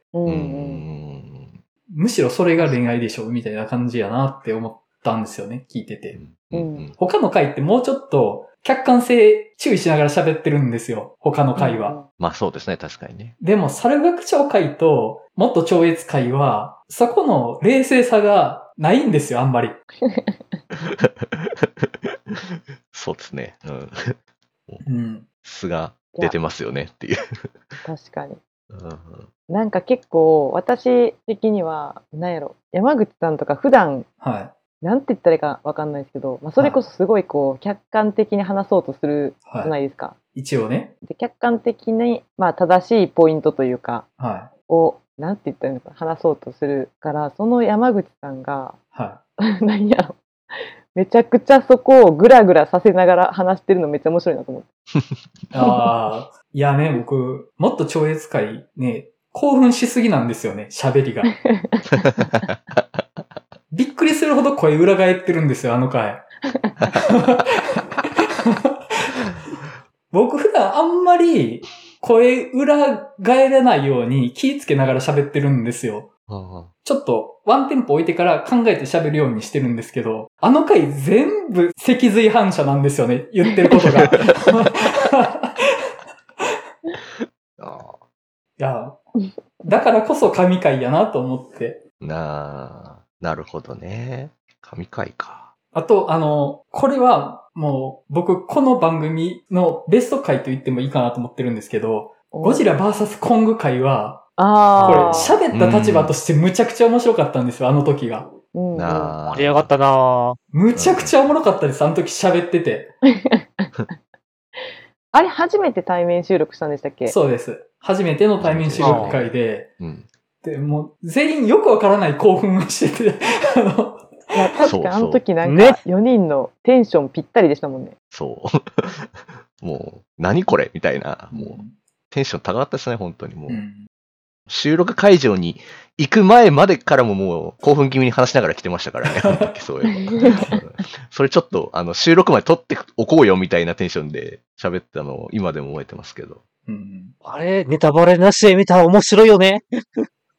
[1.92, 6.20] むしろそれが恋愛でしょみたいな感じやなって思ったんですよね、聞いてて。
[6.52, 6.94] うん。
[6.98, 11.16] 他の回ってもうちょっと客観性注意しながら喋ってるんですよ。
[11.20, 12.10] 他の回は。
[12.18, 13.38] まあそうですね、確かにね。
[13.40, 19.70] でも、猿学長回と、もっと超越回は、そこの冷静さがないんですよ、あんまり。
[22.92, 23.56] そうですね。
[23.66, 23.92] うん。
[24.88, 25.28] うん。
[25.44, 27.18] 素が出てますよねっていう。
[27.86, 28.36] 確かに。
[28.70, 29.00] うん
[29.48, 39.42] なんか結構私的には、なんやろ、山口さんとか普段、はなんて言ったらいいかわかんないですけど、まあ、それこそすごいこう、客観的に話そうとするい。
[39.42, 39.66] じゃは。
[39.66, 40.16] ないいですか。
[40.36, 40.94] 一応ね。
[41.08, 49.02] で客観的に、まあ、正しいポイントというか、はを、なんて言ったらいいのかな話そうとするから、その山口さんが、い。
[49.02, 49.22] は
[49.62, 50.16] 何やろ、
[50.94, 55.00] めちゃくちゃそこをグラグラさせながら話してるのめっちゃ面白いなと思って。
[55.00, 55.02] い。
[55.58, 61.24] ああ、いやね、僕、もっと超越回ね、興奮しすぎなんですよね、喋りが。
[64.06, 66.24] りするほど声裏返ってるんですよ、あの回。
[70.12, 71.62] 僕普段あんまり
[72.00, 76.12] 声裏返らないように気ぃつけながら喋ってるんですよ。
[76.30, 84.04] うんちょっとワンテンポ置いてから考えて喋るようにしてるんですけど、あの回全部脊髄反射なんですよね、言ってることが。
[87.60, 87.96] あ
[88.60, 88.94] いや、
[89.66, 91.82] だからこそ神回やなと思って。
[92.04, 94.30] ーなあ、なるほどね。
[94.62, 95.56] 神回か。
[95.74, 105.14] あと、あの、これはもう僕この番組のベスト回と言ってもいいかなと思ってるんですけど、ゴジラ VS コング回は、これああ。
[105.14, 108.30] 喋った立場としてむちゃくちゃ面白かったんですよ、あの時が。
[108.54, 108.78] うん。
[108.78, 110.36] 盛り上がったなぁ。
[110.52, 112.90] むちゃくちゃおもろかったです、あの時喋ってて。
[115.12, 117.08] あれ、初めて対面収録したんでしたっけ？
[117.08, 117.66] そうです。
[117.80, 120.06] 初めての対面収録会で、うん。
[120.46, 123.20] で、もう全員よくわからない興奮をしてて、
[123.58, 124.00] あの、
[124.34, 127.98] いや、確かあの時なんねか4人のテンションぴったりでしたもんね。
[128.12, 128.44] そ
[129.62, 129.66] う。
[129.66, 131.30] もう、何これみたいな。
[131.32, 131.66] もう、
[132.12, 133.52] テンション高かったですね、本当にもう。
[133.52, 133.86] うん
[134.48, 135.60] 収録会場に
[135.98, 140.08] 行く前までからももう興奮気味に話しながら来てましたからね、あの時そうい
[141.10, 146.44] それちょっと、あの、収録まで撮っておこうよみたいなテンションで喋ったのを今でも覚えてますけど。
[146.68, 147.14] うん。
[147.24, 149.64] あれ、ネタバレなしで見たら面白いよね。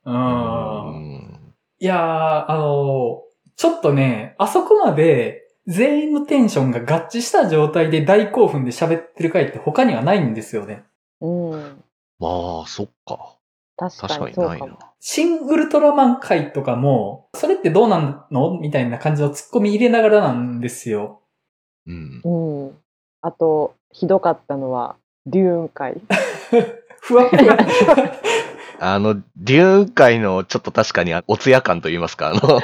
[0.07, 0.11] う。
[0.11, 1.55] うんん。
[1.79, 3.23] いやー、あの
[3.57, 10.85] ちょっとね、あそこまで全員のテンションが合致した状態で大興奮で喋ってる回って他にはないんですよね。
[11.21, 11.83] うん。
[12.19, 13.37] まあ、そっか。
[13.77, 14.79] 確かにそうかもにないな。。
[15.01, 18.59] シン・ウルトラマン回とかも、それってどうなんの？
[18.59, 21.21] みたいな感じのツッコミ入れながらなんですよ。
[21.87, 22.23] うん。
[22.25, 22.79] うん。
[23.21, 26.01] あと、ひどかったのは、デューン会。
[27.01, 27.57] ふわふわ。
[28.81, 32.61] あの、デューン会のちょっと確かにおつや感と言いますか、あの、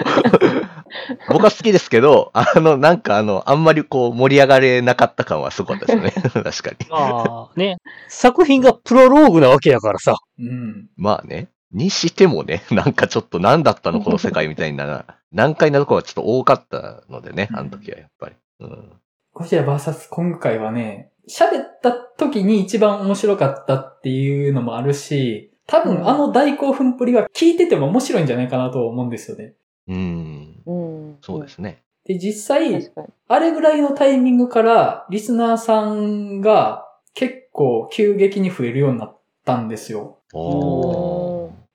[1.29, 6.11] 僕は好きですけど、あの、なんかあの、あんまりこう盛り上がれなかった感はすごかったですね。
[6.33, 6.77] 確かに。
[6.91, 7.79] まあ、ね。
[8.09, 10.17] 作品がプロローグなわけやからさ。
[10.39, 10.89] うん。
[10.97, 11.49] まあね。
[11.73, 18.35] にしてもね、なんかちょっと何だったのこの世界みたいな、難解なところがちょっと多かったのでね、あの時はやっぱり。
[18.61, 18.93] うん。
[19.33, 29.55] ゴジラ VS コング回はね、喋った時に一番面白かったっていうのもあるし、多分あの大興奮っぷりは聞いてても面白いんじゃないかなと思うんですよね。
[29.89, 30.63] うん。
[30.67, 30.73] う
[31.13, 31.19] ん。
[31.21, 31.83] そうですね。
[32.05, 32.93] で、実際。
[33.29, 40.19] あれぐらいのタイミングから、リスナーさんが結構急激に増えるようになったんですよ。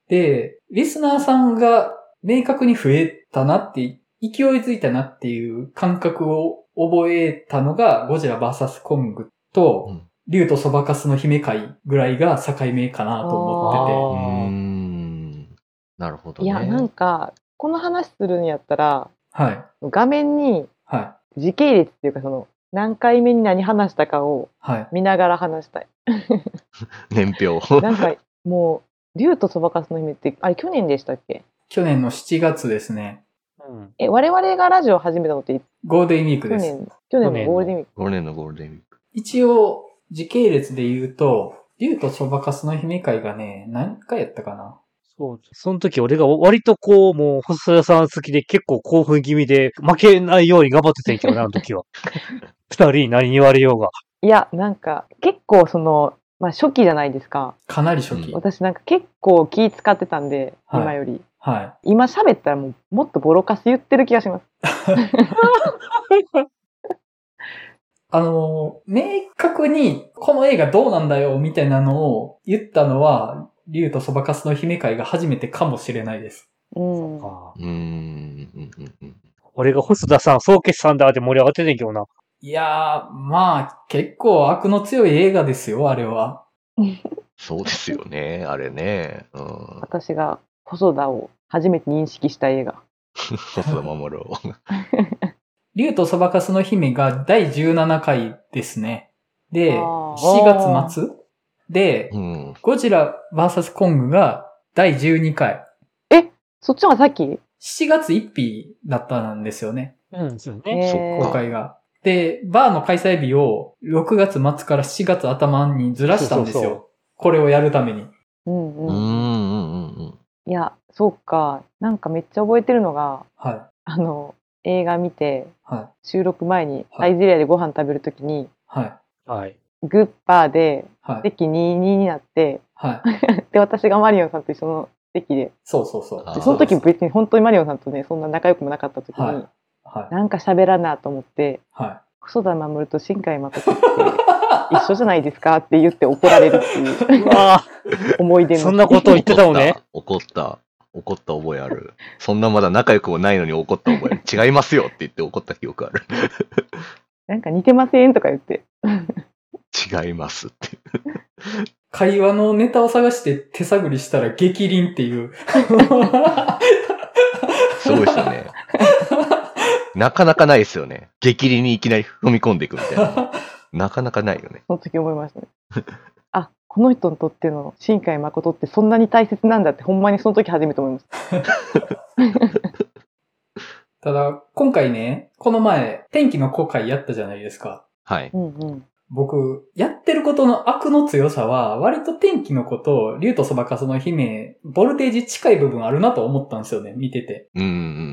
[0.09, 14.47] で、リスナーさんが明確に増えたなって、勢いづいたなっていう感覚を覚えたのが、ゴジラ VS コングと、うん竜とそばかすの姫会ぐらいが境目かなと思ってて。
[14.47, 15.55] うん。
[15.97, 16.49] なるほどね。
[16.49, 19.63] いや、なんか、この話するんやったら、はい。
[19.83, 24.87] 画面に、は時系列っていうかその何回目に何話したかをはい。
[24.91, 25.87] 見ながら話したい。
[27.11, 27.79] 年表。
[27.81, 28.83] なんかも
[29.15, 31.43] う、竜とそばかすの姫って、あれ去年でしたっけ？
[31.69, 33.23] 去年の7月ですね。
[33.67, 33.93] うん。
[33.97, 36.75] え、我々がラジオ始めたのっていゴールデンウィーク去です。
[36.75, 38.01] 年、去年のゴールデンウィーク。
[38.03, 38.97] 5年のゴールデンウィーク。
[39.13, 44.79] 一応、時系列で言うと、竜とそばかすの姫会がね、何回やったかな？
[45.17, 45.39] そう。
[45.51, 51.83] その時俺が割とこう、もう、細田さん好きで結構興奮気味で、負けないように頑張ってたんやけどな、あの時は。
[52.69, 53.89] 二人に何言われようが。
[54.21, 57.55] いや、なんか結構その、まあ初期じゃないですか。
[57.67, 58.29] かなり初期。
[58.29, 61.21] うん私なんか結構気使ってたんで、はい今より。
[61.39, 61.91] はい。
[61.91, 64.45] 今喋ったらもうもっとボロカス言ってる気がします。
[68.09, 69.03] あの、明
[69.35, 76.49] 確に、この映画どうなんだよ、みたいなのを言ったのは、竜とそばかすの姫会が初めてかもしれないです。
[76.75, 77.17] うん。
[77.17, 77.65] うーん。
[77.65, 79.15] うんうんうん
[79.59, 82.05] 俺が細田さん、総決算だって盛り上がってんねんけどな。
[82.41, 86.45] いやー、まあ、結構悪の強い映画ですよ、あれは。
[87.37, 89.25] そうですよね、あれね。
[89.33, 89.79] うん。
[89.81, 92.75] 私が細田を初めて認識した映画。
[93.15, 94.33] 細田守を。
[95.77, 99.11] 竜とそばかすの姫が第17回ですね。
[99.51, 101.09] で、あー7月末？
[101.69, 102.53] でう、ん。
[102.63, 105.63] ゴジラ VS コングが第12回。
[106.61, 107.39] そっちの方がさっき？7
[107.87, 111.19] 月1日だったんですよね、うん、そうえね。
[111.21, 111.77] ー公開が。
[112.01, 116.61] で、バーの開催日を6月末から7月頭にずらしたんですよ。
[116.61, 118.07] そうそうそこれをやるために。
[118.47, 118.87] うんうん。
[118.87, 120.19] うんうんうんうん。
[120.47, 121.61] いや、そうか。
[121.79, 123.61] なんかめっちゃ覚えてるのが、はい。
[123.85, 124.33] あの、
[124.67, 126.07] 映画見て、はい。
[126.07, 129.29] 収録前にはいサイゼリアでご飯食べるときに、はい。
[129.29, 129.55] はい。
[129.83, 131.21] グッパーではい。
[131.23, 133.45] 席22になって、はい。
[133.51, 136.41] で、私がマリオンさんと一緒の席で、そうそうそう。
[136.41, 139.35] その時別に本当にマリオンさんとね、そんな仲良くもなかった時に、はい。
[139.85, 140.13] はい。
[140.13, 141.97] なんか喋らなと思って、はい。
[142.19, 143.81] 細田守と新海誠って
[144.71, 147.25] 一緒じゃないですかって言って怒られるっていう
[148.19, 148.61] 思い出の。
[148.61, 149.75] そんなこと言ってたのね。
[149.93, 150.59] 怒った。
[150.93, 151.93] 怒った覚えある。
[152.19, 154.21] そんなまだ仲良くもないのに怒った覚え。
[154.45, 156.03] 違いますよって言って怒った記憶ある。
[157.27, 158.63] なんか似てませんとか言って。
[160.03, 160.77] 違いますって。
[161.91, 165.33] 会話のネタを探して手探りしたら激鱗っていう。
[167.79, 168.47] すごいですよね。
[169.95, 171.09] なかなかないですよね。
[171.19, 173.31] 激励にいきなり踏み込んでいくみたいな。
[173.73, 174.63] なかなかないよね。
[174.67, 175.47] その時思いましたね。
[176.69, 181.17] あ、この人にとっての新海誠ってそんなに大切なんだってほんまにその時初めて思いました。
[184.01, 187.85] ただ、今回ね、この前、天気の公開やったじゃないですか。
[188.03, 188.29] はい。
[188.33, 188.85] うんうん。
[189.09, 197.49] 僕、やってることの悪の強さは、割と天気のこと、竜とそばかすの姫、ボルテージ近い部分あるなと思ったんですよね、見てて。
[197.55, 197.63] うん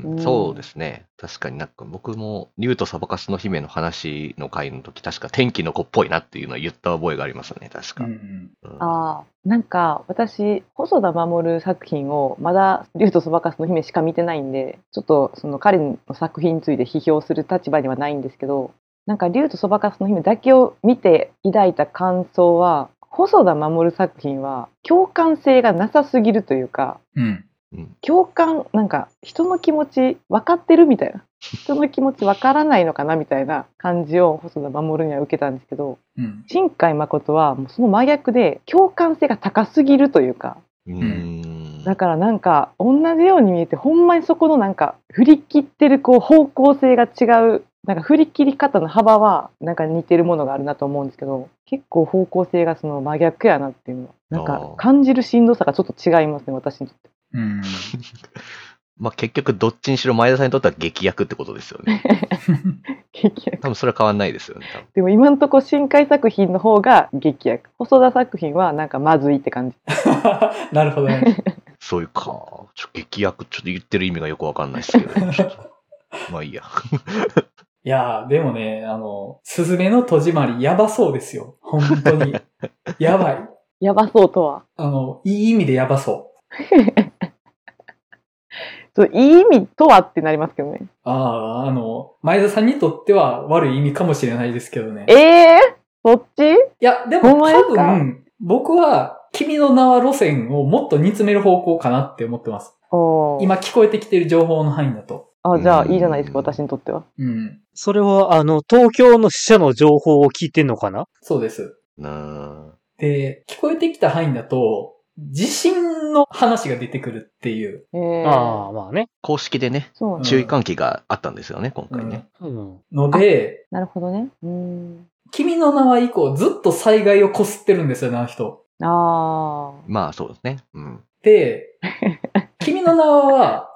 [0.04, 0.18] ううんん。
[0.18, 1.06] そうですね。
[1.16, 7.70] 確かになんか僕も、竜とサバカスの姫の話の回の時、確か天気の子っぽいなっていうのを言った覚えがありますね。
[7.72, 8.04] 確か。
[8.04, 8.50] うんうん。
[8.62, 18.72] うんああ、なんか私、細田守作品をまだ竜とそばかすの姫しか見てないんで、ちょっとその彼の作品について批評する立場にはないんですけど、
[19.06, 27.44] なんか竜とそばかすの姫だけを見て抱いた感想は、細田守作品は共感性がなさすぎるというか、うん。
[27.72, 31.24] うん共感、なんか人の気持ち分かってるみたいな。
[31.40, 36.44] 人の気持ち分からないのかなみたいな感じを細田守には受けたんですけど、うん。
[36.48, 41.84] 新海誠はもうその真逆で共感性が高すぎるというか、うーん。
[41.84, 57.10] だからなんか同じように見えてほんまにそこのなんか振り切ってるこう方向性が違うなんか振り切り方の幅はなんか似てるものがあるなと思うんですけど結構方向性がその真逆やなっていうのはなんか感じるしんどさがちょっと違いますね私にとって。
[57.34, 57.62] うん。
[58.96, 62.02] まあ結局どっちにしろ前田さんにとっては劇薬ってことですよね。
[63.12, 64.66] 劇薬多分それは変わんないですよね。
[64.72, 69.76] 多分でも今のところ深海作品の方が劇薬細田作品はなんかまずいって感じ。
[70.72, 71.36] なるほどね。
[71.80, 72.22] そういうか。
[72.22, 75.32] ちょっと劇薬ちょっと言ってる意味がよくわかんないですけど。
[75.32, 75.74] ちょっと
[76.30, 76.62] まあいいや。
[77.86, 81.56] いやー、でもね、あの、スズメの戸締まりやばそうですよ。
[81.60, 82.34] 本当に。
[82.98, 83.48] やばい。
[83.80, 84.62] やばそうとは？
[84.76, 86.54] あの、いい意味でやばそう。
[88.96, 90.86] そういい意味とはってなりますけどね。
[91.02, 95.04] ああ、あの、前田さんにとっては悪い意味かもしれないですけどね。
[95.08, 95.12] え
[95.56, 96.42] えー、そっち？
[96.44, 102.78] いや、でも多分、僕は、君の名は路線をもっと煮詰める方向かなって思ってます。
[103.42, 105.33] 今聞こえてきてる情報の範囲だと。
[105.44, 107.04] あ、じゃあうんいいじゃないですか、私にとっては。
[107.18, 107.60] うん。
[107.74, 111.06] それは、あの、東京の死者の情報を聞いてんのかな？
[111.20, 111.78] そうです。
[111.98, 117.86] なあで、聞こえてきた範囲だと、地震の話が出てくるっていう。
[117.92, 119.08] ええああ、まあね。
[119.20, 119.92] 公式でね、
[120.24, 122.26] 注意喚起があったんですよね、今回ね。
[122.40, 122.80] うん。
[122.90, 124.28] ので、なるほどね。
[124.42, 125.06] うん。
[125.30, 128.64] 君の名は以降ずっと災害をこすってるんですよね、あの人。
[128.82, 129.82] ああ。
[129.86, 130.58] まあそうですね。
[130.74, 131.00] うん。
[131.22, 131.78] で、
[132.60, 133.70] 君の名は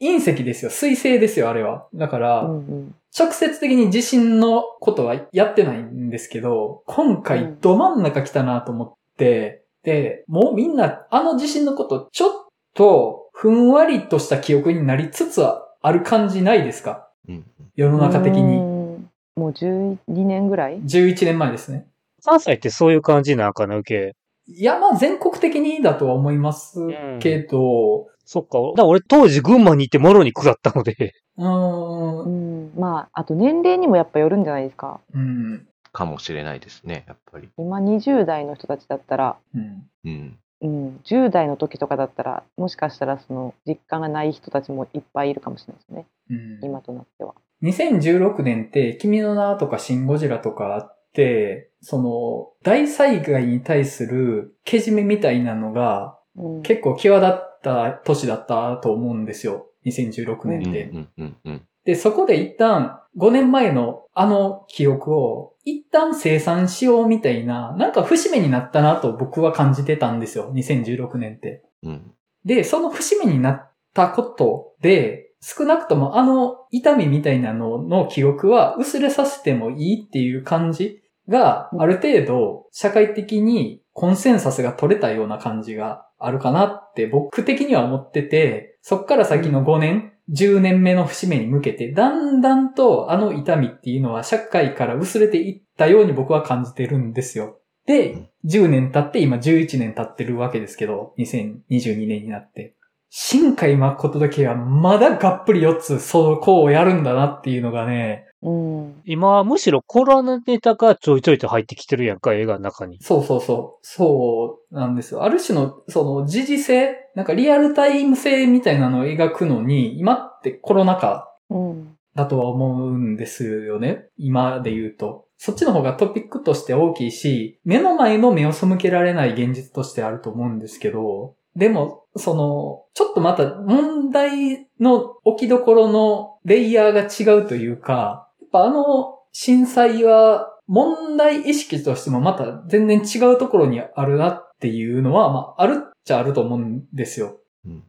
[0.00, 0.70] 隕石ですよ。
[0.70, 1.86] 水星ですよ、あれは。
[1.94, 2.94] だから、うんうん。
[3.18, 12.30] 直接的に地震のことはやってないんですけど、今回ど真ん中来たなと思って、で、もうみんなあの地震のことちょっ
[12.74, 17.08] とふんわりとした記憶になりつつある感じないですか？
[17.28, 17.44] うん。
[17.74, 18.56] 世の中的うに。
[18.58, 21.86] んもう12年ぐらい？11年前ですね。
[22.24, 24.52] 関西ってそういう感じなんかな、受け。
[24.52, 26.80] いや、まあ全国的にだとは思います
[27.20, 28.58] けど、そっか。
[28.58, 31.14] だから俺当時群馬に行ってもろに下ったので。
[31.38, 32.72] うんん。
[32.78, 35.00] まあ、あと年齢にもやっぱよるんじゃないですか。
[35.14, 37.48] うん、かもしれないですね、やっぱり。
[37.56, 39.88] 今20代の人たちだったら、うん。
[40.04, 40.38] うん。
[40.60, 46.06] うん、10代の時とかだったら、もしかしたらその実感がない人たちもいっぱいいるかもしれないですね。
[46.28, 47.34] うん今となっては。
[47.62, 59.66] 2016年って、君の名とかシンゴジラとかあって、その、大災害に対するけじめみたいなのがうん、結構際立った年だったと思うんですよ。
[59.86, 60.60] 2016うん。
[60.60, 60.90] 年って。
[60.92, 61.08] うん。
[61.18, 61.36] うん。
[61.44, 61.62] うん。
[61.84, 70.52] で、そこで一旦5年前のあの記憶を一旦生産しようみたいな、なんか節目になったなと僕は感じてたんですよ。
[70.54, 71.62] 2016年って。
[71.82, 72.12] うん。
[72.44, 97.58] で、その節目になったことで、少なくともあの痛みみたいなのの記憶は薄れさせてもいいっていう感じがある程度社会的にコンセンサスが取れたような感じがあるかなって僕的には思ってて、そっから先の5年、10年目の節目に向けて、だんだんとあの痛みっていうのは社会から薄れていったように僕は感じてるんですよ。
[97.86, 102.74] で、10年経って今11年経ってるわけですけど、2022年になって。
[103.10, 109.02] 新海誠だけはまだがっぷり4つ、そう、こうやるんだなっていうのがね、うん。
[109.04, 112.98] 今、むしろコロナネタがちょいちょいと入ってきてるやんか、映画の中に。
[113.02, 115.24] そうそうそう、そうなんですよ。
[115.24, 121.94] ある種の、その、時事性、なんかリアルタイム性みたいなのを描くのに、今ってコロナ禍うん。
[122.14, 124.06] だとは思うんですよね。
[124.16, 125.26] 今で言うと。
[125.36, 147.38] そっちの方がトピックとして大きいし、目の前の目を背けられない現実としてあると思うんですけど、でも、その、ちょっとまた問題の置きどころのレイヤーが違うというか、ぱあの震災は問題意識としてもまた全然違うところにあるなっていうのは、まあ、あるっちゃあると思うんですよ。
[147.64, 147.84] うん。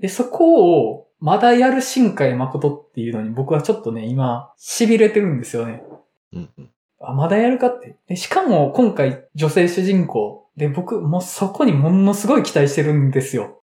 [0.00, 5.82] で、そこを、まだやる新海誠っていうのに僕はちょっとね、今、痺れてるんですよね。
[6.32, 6.50] うん。
[6.58, 6.70] うん。
[7.00, 7.96] あ、まだやるかって。
[8.08, 10.48] で、しかも今回女性主人公。
[10.56, 13.62] で、僕もうそこにものすごい期待してるんですよ。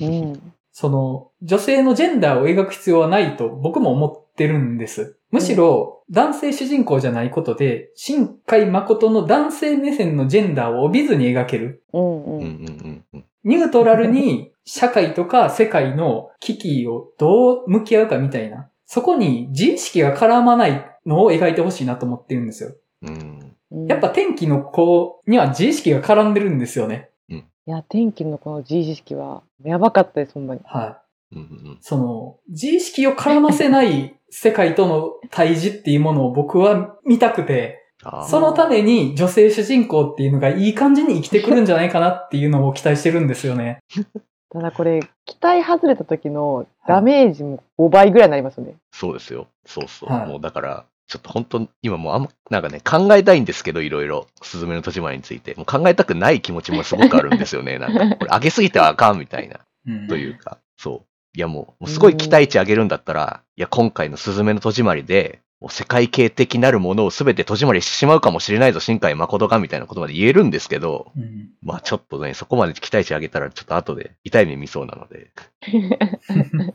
[0.00, 0.52] うん。
[0.72, 5.18] その、女性のジェンダーを描く必要はないと僕も思ってるんです。
[5.30, 11.84] むしろ、男性主人公じゃないことで、新海誠の男性目線のジェンダーを帯びずに描ける。
[11.92, 12.24] うん。
[12.24, 12.38] うん。
[12.38, 12.42] うん。
[12.42, 13.04] うん。
[13.12, 13.24] うん。
[13.44, 18.68] ニュートラルに社会とか世界の危機をどう向き合うかみたいな。
[18.86, 22.74] そこに自意識が絡まないのを描いてほしいなと思ってるんですよ。
[23.02, 23.10] うん。
[23.10, 27.10] うんやっぱ、天気の子には自意識が絡んでるんですよね。
[27.28, 30.60] いや、天気のこの自意識は、やばかったです、ほんまに。
[30.64, 31.02] は
[31.32, 31.36] い。
[31.36, 31.42] うん。
[31.42, 31.78] うん。
[31.80, 37.80] その、自意識を絡ませない世界との対峙っていうものを僕は見たくて、
[38.28, 43.80] そのために女性主人公っていうのがいい感じに生きてくるんじゃないかなっていうのを期待してるんですよね。
[44.52, 48.74] ただこれ、期待外れた時のダメージも5倍ぐらいになりますよね。
[48.90, 49.46] そうですよ。
[49.64, 50.12] そうそう。
[50.12, 55.54] はいもうだから、ちょっと本当今もうあんま、なんかね、考えたいんですけど、いろいろ、すずめの戸締まりについて。
[55.54, 57.78] もう考えたくない気持ちもすごくあるんですよね。
[57.78, 61.09] なんか、これ上げすぎてはあかんみたいな、うんというか、そう。
[61.36, 75.30] いやもう、もうすごい期待値上げるんだったら、いや今回のすずめの戸締まりで、もう世界系的なるものを全て戸締まりしてしまうかもしれないぞ、新海誠が、みたいなことまで言えるんですけど、うんまあちょっとね、そこまで期待値上げたら、ちょっと後で痛い目見そうなので、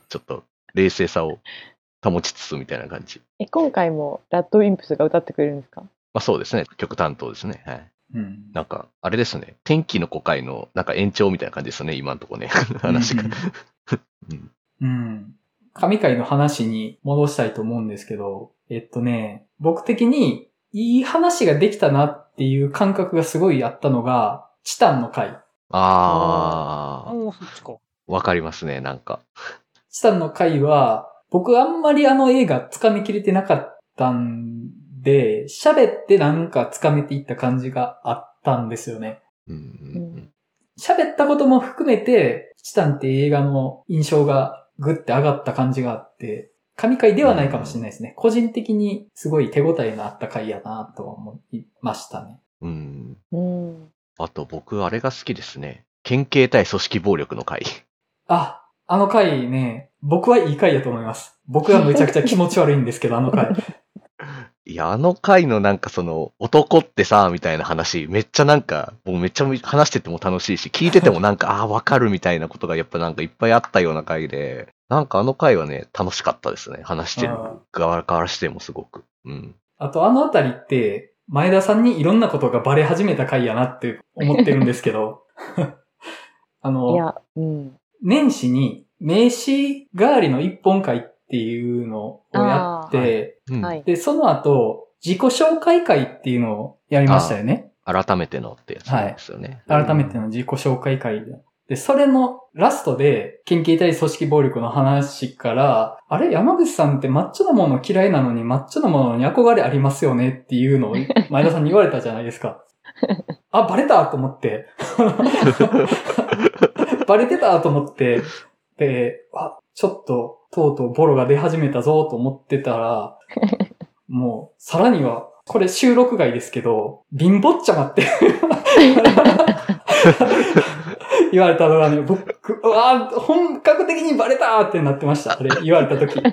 [0.10, 0.43] ちょっと
[0.76, 1.39] 冷静さを
[2.03, 3.22] 保ちつつみたいな感じ。
[3.39, 5.82] え、今回もラッドウィンプスが歌ってくれるんですか？
[5.82, 5.89] ま
[6.20, 6.66] あそうですね。
[6.78, 7.64] 曲担当ですね。
[7.66, 7.91] はい。
[8.16, 9.55] うんなんか、あれですね。
[9.63, 11.95] 天気の5回の、なんか延長みたいな感じですね。
[11.95, 12.47] 今のとこね。
[12.82, 13.24] 話が。
[14.32, 14.51] うん。
[14.82, 15.36] うん。
[15.74, 25.38] 神回の話に戻したいと思うんですけど、えっとね、僕的にいい話ができたなっていう感覚がすごいあったのが、チタンの回。
[25.70, 27.76] あー、あ、そっちか。
[28.07, 28.80] わかりますね。
[28.80, 29.20] なんか。
[29.89, 34.70] チタンの回は、僕あんまりあの映画掴みきれてなかったん
[35.06, 39.22] で、喋ってなんか掴めていった感じがあったんですよね。
[39.47, 39.60] うんう
[40.22, 40.32] ん
[40.78, 48.14] 喋ったことも含めて、チタンって映画の印象がグッて上がった感じがあって、神回ではないかもしれないですね。
[48.18, 52.41] 個人的にすごい手応えのあった回やなとは思いましたね。
[52.62, 53.18] うん。
[53.32, 53.89] うん。
[54.18, 55.86] あと僕、あれが好きですね。
[56.03, 57.64] 県警対組織暴力の回。
[58.28, 61.39] あ、あの回ね、僕はいい回やと思います。
[61.47, 63.53] 僕はむちゃくちゃ気持ち悪いんですけど、あの回。
[64.66, 76.80] いや、あの回のなんかその、男ってさ、みたいな話、めっちゃなんか、もうめっちゃ話してても楽しいし、聞いてても なんか、ああ、わかるみたいなことがやっぱなんかいっぱいあったような回で、なんかあの回はね、楽しかったですね。
[76.84, 79.03] 話してるあ側からしてもすごく。
[79.26, 79.55] うん。
[79.78, 85.24] あとあのあたりって、前田さんにいろんなことがバレ始めた回やなって思ってるんですけど、
[86.61, 87.78] あいの、や、うん。
[88.01, 93.84] 年始に名刺代わりの一本会っていうのをやって、うんはい。
[93.84, 97.71] で、その後、自己紹介会っていうのをやりましたよね。
[97.86, 99.61] 改めてのってやつですよね。
[99.67, 101.38] 改めての自己紹介会で。
[101.67, 110.95] で、それのラストで、県警対組織暴力の話から、あれ、山口さんってマッチョなもの嫌いなのに、マッチョなものに憧れありますよねっていうのを
[111.30, 112.63] 前田さんに言われたじゃないですか。
[113.51, 114.67] あ、バレたと思って。
[117.07, 118.21] バレてたと思って、
[118.78, 123.17] で、あ、ちょっと、とうとうボロが出始めたぞと思ってたら、
[124.07, 128.03] もう、さらには、これ収録外ですけど、貧乏っちゃまって
[131.32, 135.38] 言われたのがね、僕、うわー本格的にバレたってなってました。
[135.38, 136.23] あれ、言われた時。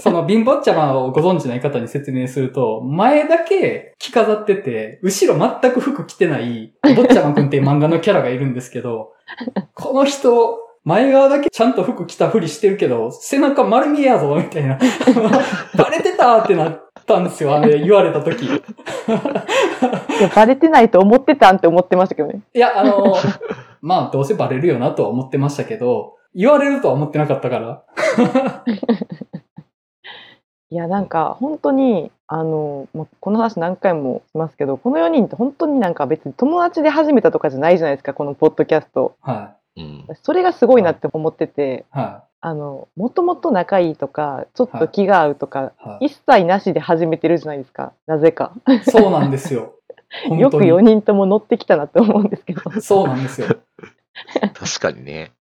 [0.00, 9.12] その貧乏っちゃまをご存知ない方に説明すると、前だけ着飾ってて、後ろ全く服着てない、坊ちゃまくんっていう漫画のキャラがいるんですけど、
[9.74, 14.78] この人、前側だけちゃんと服着たふりしてるけど、背中丸見えやぞ、みたいな。
[15.76, 18.48] バレてたってなったんですよ、あれ言われた時。
[20.34, 22.40] バレてないと思ってたんって思ってましたけどね。
[22.54, 23.14] いや、あの、
[23.82, 27.84] まあ、どうせバレるよなとは思ってましたけど、言われるとは思ってなかったから。
[30.70, 39.16] いや、なんか、本当に、あの、もうこの話何回もしますけど、この4人って本当になんか別に友達で始めたとかじゃないじゃないですか、このポッドキャスト。
[39.20, 39.56] は
[40.08, 40.16] うん。
[40.22, 41.98] それがすごいなって思ってて、い。
[41.98, 45.88] はあの、もともと仲いいとか、ちょっと気が合うとか、い。
[45.88, 46.06] はい。
[46.06, 48.52] 一切なしで始めてるじゃないですか、なぜか。
[48.90, 49.74] そうなんですよ。
[50.28, 52.62] 本 よく当に4人とも乗ってきたなって思うんですけど。
[52.80, 53.48] そうなんですよ。
[54.54, 55.32] 確かにね。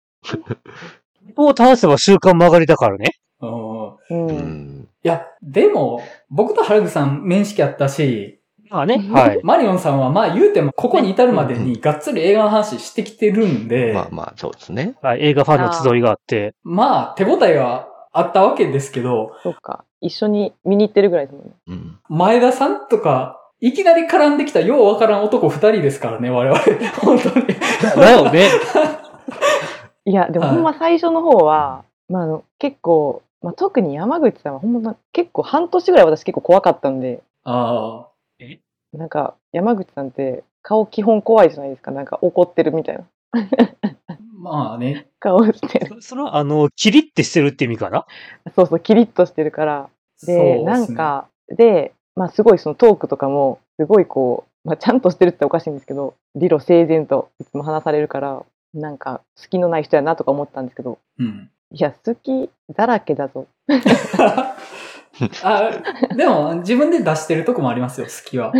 [1.36, 3.12] を倒せば習慣曲がりだからね。
[3.42, 4.88] うん。
[5.04, 8.39] いや、でも、僕と原口さん面識あったし、
[8.70, 8.98] まあね。
[9.12, 9.40] はい。
[9.44, 14.96] マリオンさんはまあ言うてもここに至るまでにがっつり映画の話してきてるんで、まあまあ、そうですね。
[15.02, 16.54] はい、映画ファンの集いがあって。
[16.64, 19.84] まあ手応えはあったわけですけど、そうか。
[20.02, 21.52] 一緒に見に行ってるぐらいですもんね。
[21.68, 22.00] うん。
[22.10, 26.62] 前田さんとか、いきなり絡んできたようわからん男二人ですからね、我々。
[27.02, 27.48] 本当に。
[27.96, 28.48] だよね。
[30.06, 38.08] いや、でもはいほんま最初の方は、まああの、結構、まあ、特に山口さんはほんま結構半年ぐらい私結構怖かったんで、あ
[38.94, 41.92] なんか山口さんって顔基本怖いじゃないですか。
[41.92, 45.08] なんか怒ってるみたいなあ、まあね。
[45.20, 46.02] 顔してる。
[46.02, 48.06] それは、あの、キリってしてるって意味かな？
[48.56, 49.90] そうそう、キリッとしてるから。
[50.26, 61.50] で、ねなん、か、で、まあすごいそのトークとかも、すごいこう、まあちゃんとしてるっておかしいんですけど、理路整然といつも話されるから、なんか、隙のない人やなとか思ったんですけど、うん。
[61.72, 63.46] いや、好きだらけだぞ。
[65.44, 65.72] あ、
[66.16, 68.54] でも自分で出してるとこもありますよ、好きは。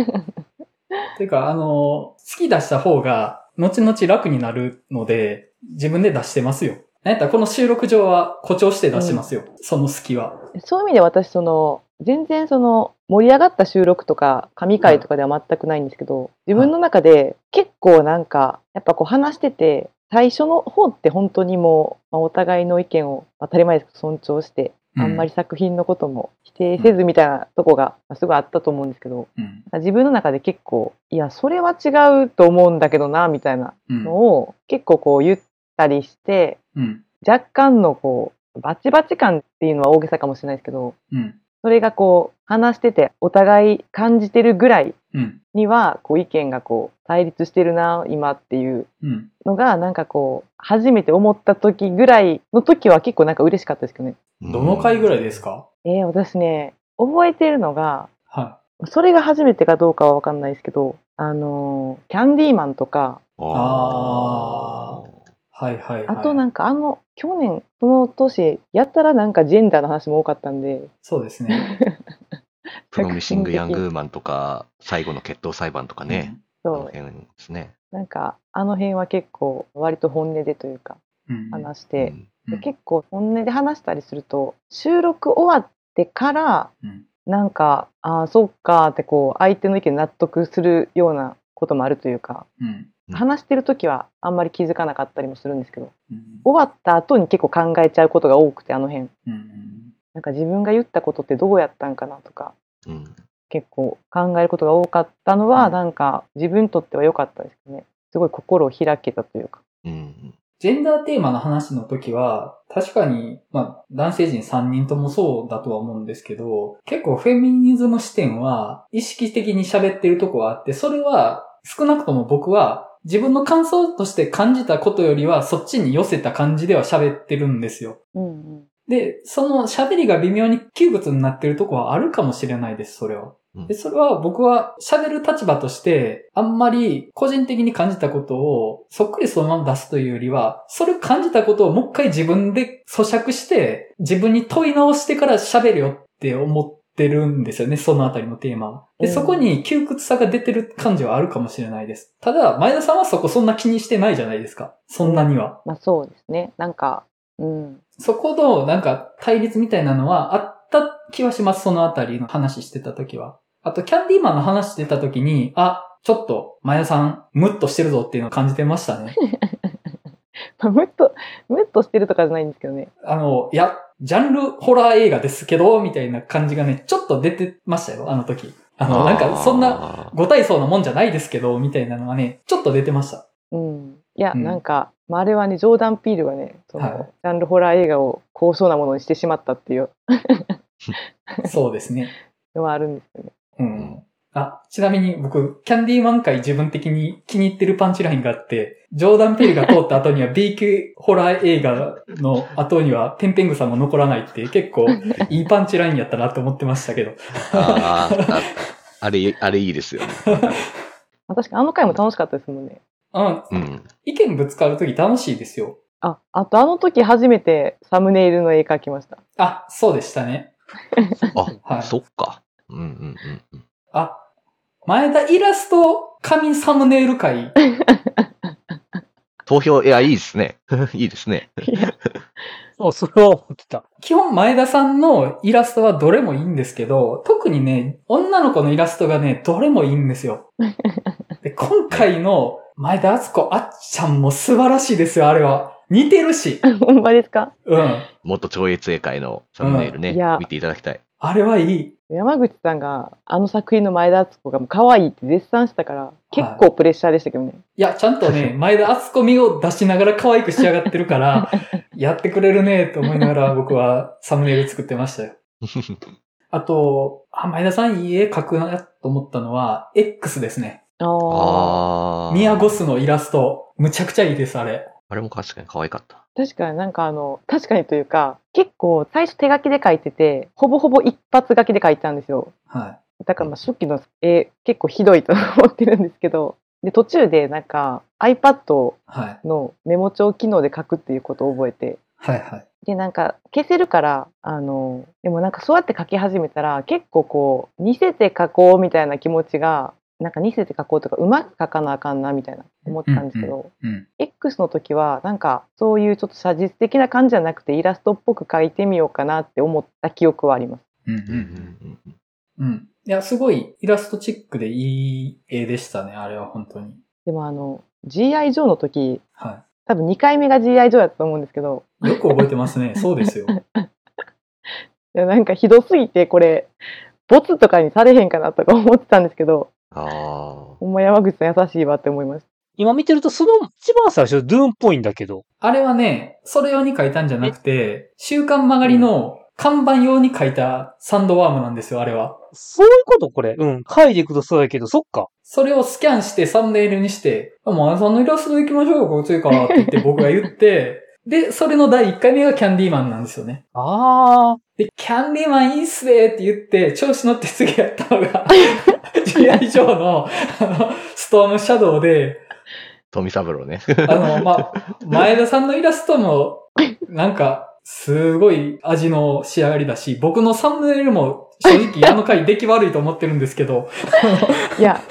[1.18, 6.76] てか、あの、好き出した方が、後々楽になるので、自分で出してますよ。
[7.02, 10.34] なんやったらこの収録上は誇張して出してますよ、その好きは。
[10.64, 26.30] そういう意味で私、その、全然その、盛り上がった収録とか、神回とかでは全くないんですけど、自分の中で結構なんか、やっぱこう話してて、最初の方って本当にもう、まあお互いの意見を当たり前ですけど尊重して、あんまり作品のことも
[26.60, 29.64] 否定せずみたいなとこがまあすごいあったと思うんですけど、うん。
[29.80, 31.88] 自分の中で結構、いや、それは違
[32.24, 34.04] うと思うんだけどな、みたいなうん。
[34.04, 35.38] のを結構こう言っ
[35.78, 37.02] たりして、うん。
[37.26, 41.34] 若干のこう、バチバチ感っていうのは大げさかもしれないですけど、うん。
[41.62, 45.40] それがこう話しててお互い感じてるぐらいうん。
[45.54, 49.28] にはこう意見がこう対立してるな今っていううん。
[49.46, 54.14] のがなんかこう初めて思った時ぐらいの時は結構なんか嬉しかったですけどね。
[54.42, 55.66] どの回ぐらいですか？
[55.84, 65.20] えー、私ね覚えてるのがはそれが初めてかどうかは分かんないですけどあのーキャンディーマンとかあい。
[65.50, 66.08] はいはい、はい。
[66.08, 71.78] あとなんかあの去年その年やったらなんかジェンダーの話も多かったんでそうですね。
[72.90, 76.36] プロミシング・ヤング・ウーマンとか、最後の決闘裁判とかね。
[76.64, 77.74] あのそう辺ですね。
[77.90, 80.96] なんかあの辺は結構割と本音でというか。
[81.50, 82.60] 話して、うんうん。
[82.60, 87.04] 結構本音で話したりすると収録終わってからうん。
[87.26, 92.46] なんかああそっかってこう相手の意見に納得するようなこともあるというか
[93.12, 96.40] 話してる時はあんまり気づかなかったりもするんですけどうん。
[96.44, 99.08] 終わった後に結構考えちゃうことが多くてあの辺。
[99.26, 102.52] うんなんか自分が言ったことってどうやったんかなとか
[102.86, 103.04] うん。
[103.48, 105.72] 結構考えることが多かったのは、うん。
[105.72, 107.84] なんか自分にとっては良かったですね。
[108.12, 109.60] すごい心を開けたというか。
[109.84, 127.98] うんジェンダーテーマの話の時は、確かに、まあ、男性陣3人ともそうだとは思うんですけど、結構フェミニズム視点は意識的に喋ってるとこはあって、それは少なくとも僕は自分の感想として感じたことよりはそっちに寄せた感じでは喋ってるんですよ。
[128.14, 133.34] うんうんで、その喋りが微妙に窮屈になってるとこはあるかもしれないです、それは。
[133.54, 148.86] うんで、それは僕は喋る立場として、あんまり個人的に感じたことをそっくりそのまま出すというよりは、それ感じたことをもう一回自分で咀嚼して、自分に問い直してから喋るよって思ってるんですよね、そのあたりのテーマは。
[149.00, 152.14] で、うんそこに窮屈さが出てる感じはあるかもしれないです。
[152.20, 154.74] ただ、前田さんはそこそんな気にしてないじゃないですか。
[154.86, 155.60] そんなには。
[155.66, 157.04] まあそうですねなんか
[157.38, 163.38] うんそこのなんか対立みたいなのはあった気はします、そのあたりの話してた時は。
[163.62, 169.14] あと、キャンディーマンの話してた時に、あ、ちょっと、前田さん、ムッとしてるぞっていうのを感じてましたね。
[170.58, 171.14] まあムッと
[171.48, 178.54] ムッとしてるとかじゃないんですけどねあの、いや、ジャンルホラー映画ですけど、みたいな感じがね、ちょっと出てましたよ、あの時。
[178.78, 183.28] あの、なんか、そんな、な、ご体操のもんじゃないですけど、みたいなのがね、ちょっと出てました。
[183.52, 189.90] うんいや、うんなんか、まあ、あれはねジョーダン・ピールがねその、はいジャンルホラー映画を高尚なものにしてしまったっていう
[191.46, 192.08] そうですね。
[192.54, 194.02] のはあるんですよねうん。
[194.32, 204.86] あ、ちなみに僕、キャンディーマン界自分的に気に入ってるパンチラインがあって、ジョーダン・ペリが通った後には B 級ホラー映画の後にはペンペングさんも残らないって結構
[205.28, 207.12] いいパンチラインやったなと思ってましたけど。
[207.52, 208.40] あーあ
[209.00, 210.08] あれ、あれいいですよね。
[211.26, 212.80] まあ確かにあの回も楽しかったですもんね
[213.12, 213.42] うん。
[213.50, 213.84] うん。
[214.04, 215.78] 意見ぶつかるとき楽しいですよ。
[216.02, 220.54] ああとあの時初めてサムネイルの絵描きましたあ、そうでしたね。
[221.34, 222.42] あ、 はいそっか。
[222.70, 223.64] うんうんうんうん。
[223.92, 224.16] あ、
[224.86, 227.52] 前田イラスト紙サムネイル会。
[229.44, 230.58] 投票、いや、いいですね。
[230.94, 231.50] いいですね。
[232.78, 233.84] そう、それは思ってた。
[234.00, 240.52] 基本前田さんのイラストはどれもいいんですけど、特にね、女の子のイラストがね、どれもいいんですよ。
[241.42, 245.76] で今回の前田敦子あっちゃんも素晴らしいですよ、あれは。
[245.90, 246.60] 似てるし。
[246.80, 247.52] ほんまですか？
[247.66, 248.02] うん。
[248.24, 251.00] 元超越英会のサムネイルね、うんいや見ていただきたい。
[251.18, 251.94] あれはいい。
[252.08, 261.50] 山口さんがあの作品の前田敦子がもう可愛いって絶賛したから結構プレッシャーでしたけどね、いや、ちゃんとね、 前田敦子味を出しながら可愛く仕上がってるから、
[261.94, 265.32] やってくれるね、と思いながら僕はサムネイル作ってましたよ。
[266.50, 270.82] あと、あ、前田さんいい絵描くなと思ったのは、X ですね。
[271.00, 272.32] ああああ。
[272.32, 273.72] ミアゴスのイラスト。
[273.76, 274.88] むちゃくちゃいいです、あれ。
[275.08, 276.20] あれも確かに可愛かった。
[276.36, 288.94] 確かになんかあの確かにというか結構最初手書きで描いててほぼほぼ一発書きで描いてたんですよはだからまあ初期の絵結構ひどいと思ってるんですけどで途中でなんか iPad い。
[289.06, 289.46] はい。
[289.46, 292.66] のメモ帳機能で書くっていうことを覚えてはいはい。
[292.86, 304.06] でなんか消せるからあのでもなんかそうやって書き始めたら結構こう似せて書こうみたいな気持ちがなんか似せて書こうとかうまく書かなあかんなみたいな思ったんですけど、うん。
[304.18, 310.80] X の時はなんかそういうちょっと写実的な感じじゃなくてイラストっぽく描いてみようかなって思った記憶はあります。
[311.06, 311.14] うん。
[311.16, 311.98] ううんん。
[312.58, 312.88] うん。
[313.06, 316.96] いや、すごいイラストチックでいい絵でしたね、あれは本当に。
[317.24, 322.08] でもあの GI ジョーの時は多分2回目が GI ジョーだったと思うんですけどい。
[322.08, 322.94] よく覚えてますね。
[323.00, 323.46] そうですよ。
[325.14, 326.68] いやなんかひどすぎてこれ
[327.26, 330.76] ボツとかにされへんかなとか思ってたんですけどああ。
[330.78, 332.48] ほんま山口さん優しいわって思いました。
[332.76, 335.44] 今見てると、その一番最初、ドゥーンっぽいんだけど。
[335.58, 342.38] あれはね、それ用に書いたんじゃなくて、週刊曲がりの看板用に書いたサンドワームなんですよ、あれは。
[342.52, 343.54] そういうことこれ？
[343.58, 343.84] うん。
[343.86, 345.28] 書いていくとそうだけど、そっか。
[345.42, 353.66] それをスキャンしてサムネイルにして、あ、もうあさんのイラストで行きましょうよ、こっちからって言って僕が言って、で、それの第1回目がキャンディーマンなんですよね。
[353.74, 354.56] ああ。
[354.80, 358.46] で、キャンディーマンいいっすねって言って、調子乗って次やったのが、
[359.26, 359.68] G.I.
[359.68, 362.40] ジョーの、あの、ストームシャドウで、
[363.10, 363.82] 富三郎ね。
[364.08, 364.72] あの、まあ、
[365.04, 366.62] 前田さんのイラストも、
[367.10, 373.90] なんか、すごい味の仕上がりだし、僕のサムネイルも正直あの回出来悪いと思ってるんですけど、
[374.78, 375.02] いや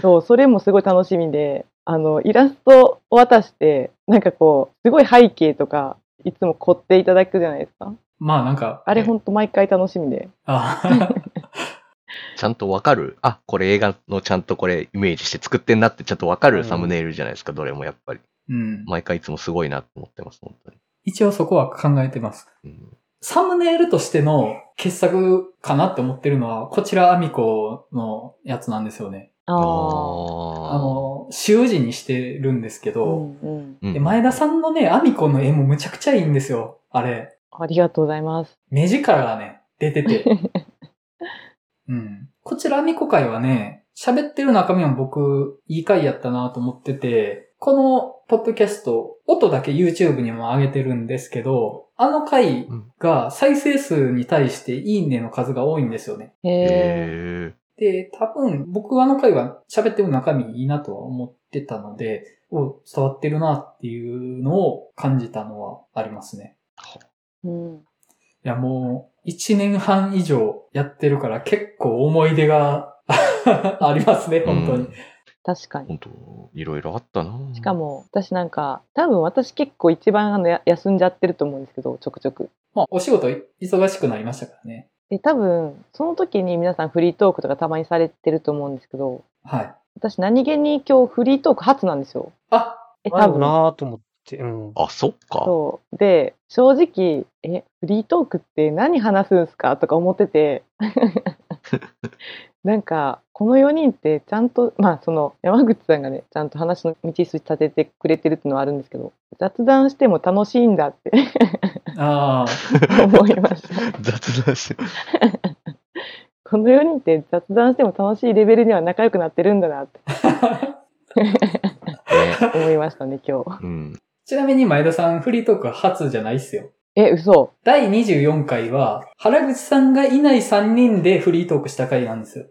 [0.00, 7.94] そうそれもすごい楽しみであのイラストを渡してなんかこうすごい背景とかいつも凝っていただくじゃないですか。
[8.20, 10.28] まあなんか、あれほんと毎回楽しみで。
[10.44, 10.80] あ
[12.36, 13.18] ちゃんとわかる？
[13.22, 18.20] あ、これ映画のちゃんとこれイメージして作ってんなってちゃんとわかるサムネイルじゃないですか、どれもやっぱり。
[18.48, 18.84] うん。
[18.86, 20.76] 毎回いつもすごいなと思ってます、本当に。
[21.04, 22.48] 一応そこは考えてます。
[22.64, 29.32] うんサムネイルとしての傑作かなって思ってるのは、こちらアミコのやつなんですよね。
[29.44, 29.58] ああ。
[29.58, 33.90] ああの、習字にしてるんですけうど、んうん。
[33.90, 36.78] ーで前田さんのね、アミコの絵もむちゃくちゃいいんですよ。
[36.90, 37.36] あれ。
[37.50, 38.58] ありがとうございます。
[38.70, 40.24] 目力がね、出てて。
[41.88, 42.28] うん。
[42.42, 52.66] こちらアミコ会はね、喋ってる中身は僕、いい回やったなと思ってて、このポッドキャスト、音だけ YouTube にも上げてるんですけど、あの回
[52.98, 56.32] が再生数に対していいねの数が多いんですよね。
[56.42, 57.54] へえ。
[57.76, 66.56] へで、多分僕はあの回は喋ってる中身いいなとは思ってたので、お伝わってるなっていうのを感じたのはありますね。
[67.44, 67.76] うん。
[67.76, 67.78] い
[68.42, 74.78] やもう、一年半以上やってるから結構思い出が ありますね、ー本当に。
[74.86, 74.92] うん
[75.42, 75.88] 確かに。
[75.88, 82.50] 本当いろいろあったなしかも、私なんか、多分私結構一番あのや休んじゃってると思うんですけど、ちょくちょく。
[82.74, 84.88] まあ、お仕事忙しくなりましたからね。
[85.08, 89.74] で、多分、その時に皆さんフリートークとかたまにされてると思うんですけど、はい。
[89.96, 92.32] 私何気に今日フリートーク初なんですよ。
[92.50, 93.40] あ、え、多分。
[93.40, 94.38] なぁと思って。
[94.38, 94.72] うん。
[94.74, 95.42] あ、そっか。
[95.44, 95.96] そう。
[95.96, 100.62] で、正直、え、フリートークって何話すんすかとか思ってて、
[102.64, 111.10] なんか、この4人ってちゃんと、まあ、その、山口さんがね、ちゃんと話の道筋立ててくれてるっていうのはあるんですけど、雑談しても楽しいんだって
[111.96, 112.44] あ
[113.04, 113.98] 思いました。
[114.02, 114.82] 雑談して。
[116.44, 120.00] この4人って雑談しても楽しいレベルには仲良くなってるんだなって。
[122.54, 123.58] 思いましたね、今日。
[123.62, 123.98] うん。
[124.30, 126.70] ちなみに前田さんフリートーク初じゃないっすよ。
[126.94, 127.52] え、嘘。
[127.64, 132.44] 第24回は、原口さんがいない3人でフリートークした回なんですよ。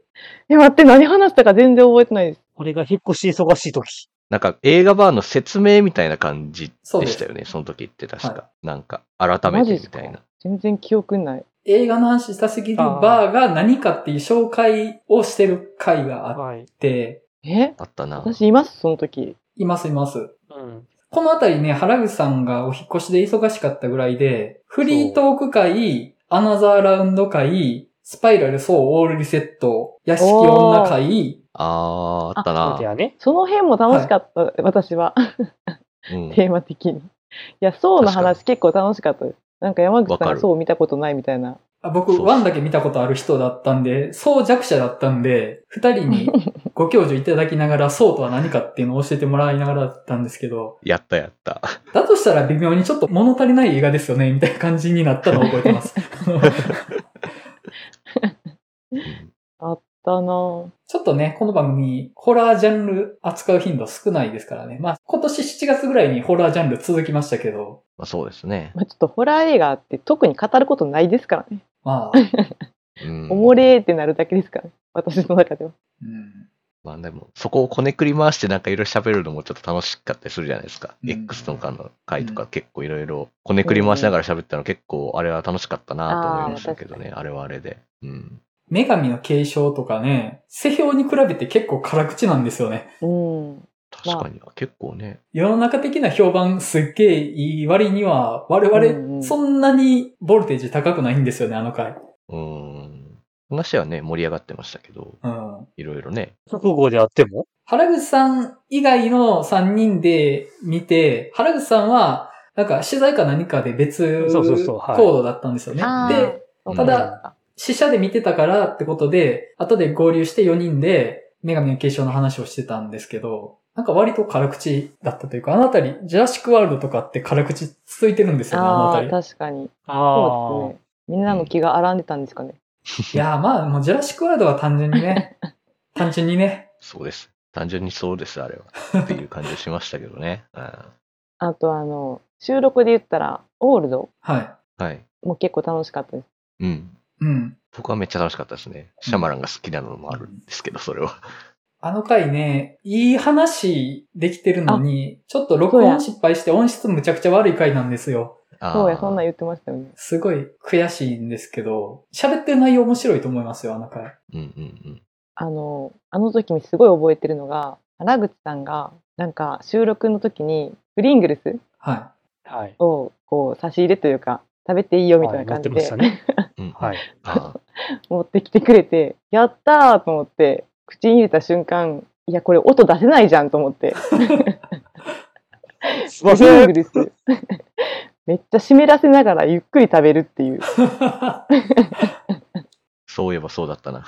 [0.50, 2.42] え、待って、何話したか全然覚えてないです。
[2.54, 4.10] これが引っ越し忙しい時。
[4.30, 8.28] なんか映画バーの説明みたいな感じでしたよね、その時って確か。
[8.28, 10.20] はなんか、改めマジですかてみたいな。
[10.42, 11.46] 全然記憶ない。
[11.64, 16.66] 映画の話したすぎるバーが何かっていう紹介をしてる回があっはい。
[16.66, 17.74] て、え？
[17.78, 18.18] あったな。
[18.18, 18.82] 私います？
[18.82, 19.38] その時。
[19.56, 20.18] いますいます。
[20.18, 20.86] うん。
[21.12, 32.84] このあたりね、原口さんがお引っ越しで忙しかったぐらいで、フリートーク会、アナザーラウンド会、スパイラル、そう、オールリセット、屋敷女会、あー、あったそうなだ。
[32.84, 33.16] よね。
[33.18, 35.16] その辺も楽しかった、私は。
[36.12, 36.32] うん。
[36.36, 37.00] テーマ的に。
[37.00, 37.02] い
[37.60, 39.38] や、そうの話結構楽しかったです。
[39.60, 41.58] なんか山口さんそう見たことないみたいな。
[41.82, 46.30] あ僕、ワンだけ見たことある人だったんで、そう弱者だったんで、二人に
[46.76, 51.62] ご教授いただきながら、そうとは何かっていうのを教えてもらいながらだったんですけど、やったやった。
[51.94, 55.96] だとしたら微妙にちょっと物足りない映画ですよね、みたいな感じになったのを覚えてます。
[56.28, 56.42] うん
[59.60, 64.80] あったなぁちょっとね、この番組、ホラージャンル扱う頻度少ないですからね。
[64.80, 68.72] まあ、今年7月ぐらいにホラージャンル続きましたけど、まあそうですね。
[68.74, 71.60] まあ、ちょっとホラー映画って特に語ることないですからね。
[71.84, 72.18] まあ、
[73.04, 75.72] うんおもれーってなるだけですから、ね、私の中では。
[76.02, 76.50] うん、
[76.84, 80.96] まあでも、そこをこねくり回してなんかいろいろ喋るのもちょっと楽しかったりするじゃないですか。
[81.04, 87.12] うん X とかの回とうんか結構いろいろこねくり回しながら喋ったの結構あれは楽しかったなと思いましたけどね。
[87.14, 87.78] あれはあれで。
[88.02, 88.42] うん。
[88.70, 92.96] 女神の継承とかね、世評に比べて結構辛口なんですよね。
[93.02, 93.69] うん。
[93.92, 94.40] 確かに。
[94.56, 95.20] 結構ね。
[95.34, 101.96] 世の中的な評判すっげえいい割には、我々、んそんなにボルテージ高くないんですよね、あの回。
[102.30, 103.18] うん。
[103.50, 105.68] 話はね、盛り上がってましたけど、うん。
[105.76, 106.36] いろいろね。
[106.52, 107.46] 直後であっても？
[107.66, 115.82] 原口さん以外の3人で見て、原口さんは、なんか取材か何かで別コードだったんですよね。
[116.14, 116.42] で、
[116.76, 129.10] ただ、死者で見てたからってことで、後で合流して4人で女神の継承の話をしてたんですけど、なんか割と辛口だったというか、あのあたり、ジュラシックワールドとかって辛口続いてるんですよね、あのあたり。
[129.10, 129.70] 確かに。
[129.88, 130.82] あそうですね。
[131.08, 132.56] みんなの気が荒んでたんですかね。
[133.14, 135.38] いやーまあ、もうジュラシックワールドは単純にね、
[135.96, 137.32] 単純にね、そうです。
[137.54, 139.02] 単純にそうです、あれは。
[139.02, 140.44] っていう感じがしましたけどね。
[140.54, 140.64] うん
[141.42, 144.40] あとあの、収録で言ったら、オールドは
[144.78, 144.84] い。
[144.84, 145.06] はい。
[145.24, 146.26] も結構楽しかったです。
[146.60, 146.98] うん。
[147.22, 147.58] うん。
[147.76, 148.92] 僕はめっちゃ楽しかったですね。
[149.00, 151.16] シャマランが好きなのもあるんですけど、それは。
[151.82, 158.38] あの回ね、いい話できてるのに、ちょっと録音失敗して音質むちゃくちゃ悪い回なんですよ。
[158.62, 159.86] そうや、そんなん言ってましたよね。
[159.96, 164.14] すごい悔しいんですけど、喋ってる内容面白いと思いますよ、あの回。
[164.34, 164.46] うんうん
[164.86, 165.02] うん。
[165.36, 172.12] あの、あの時にすごい覚えてるのが、原口さんが、なんか収録の時に、プリングルスは
[172.44, 172.76] はい。
[172.80, 176.44] をこう差し入れというか食べていいよみたいな感じで、はい持ってましたね。
[176.58, 176.72] うん。
[176.78, 176.98] はい。
[177.24, 177.54] あ
[178.10, 183.96] 持ってきてくれてやったーと思って口に入れた瞬間いやこれ音出せないじゃんと思って
[186.10, 186.74] すいません。
[186.74, 187.12] グ
[188.26, 190.60] めっちゃ湿らせながらゆっくり食べるっていう
[193.08, 194.06] そういえばそうだったな。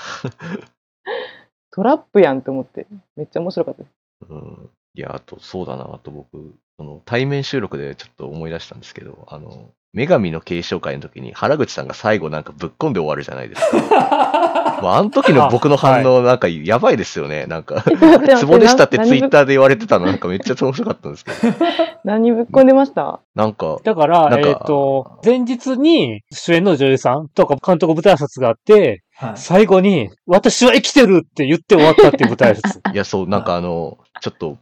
[1.72, 3.92] トラップやんと思ってめっちゃ面白かったです
[4.30, 4.70] うん。
[4.94, 13.78] いや、あと、そうだな、あと僕、その対面収録でちょっと思い出したんですけど、あの、女神の継承会の時に原口さんが最後なんかぶっ込んで終わるじゃないですか。
[14.82, 17.46] もうあの時の僕の反応なんかやばいですよね。
[17.48, 17.84] なんか、
[18.38, 21.38] ツボでしたってツイッターで言われてたのなんかめっちゃ面白かったんですけど。
[22.04, 23.20] 何ぶっこんでました？
[23.36, 29.34] なんか、だから、えっ、と、前日に主演の女優さんとか監督舞台挨拶があって、はい。
[29.36, 32.80] 最後に、私は生きてるって言って終わったっていう舞台挨拶。
[32.92, 34.58] いや、そう、なんかあの、ちょっと、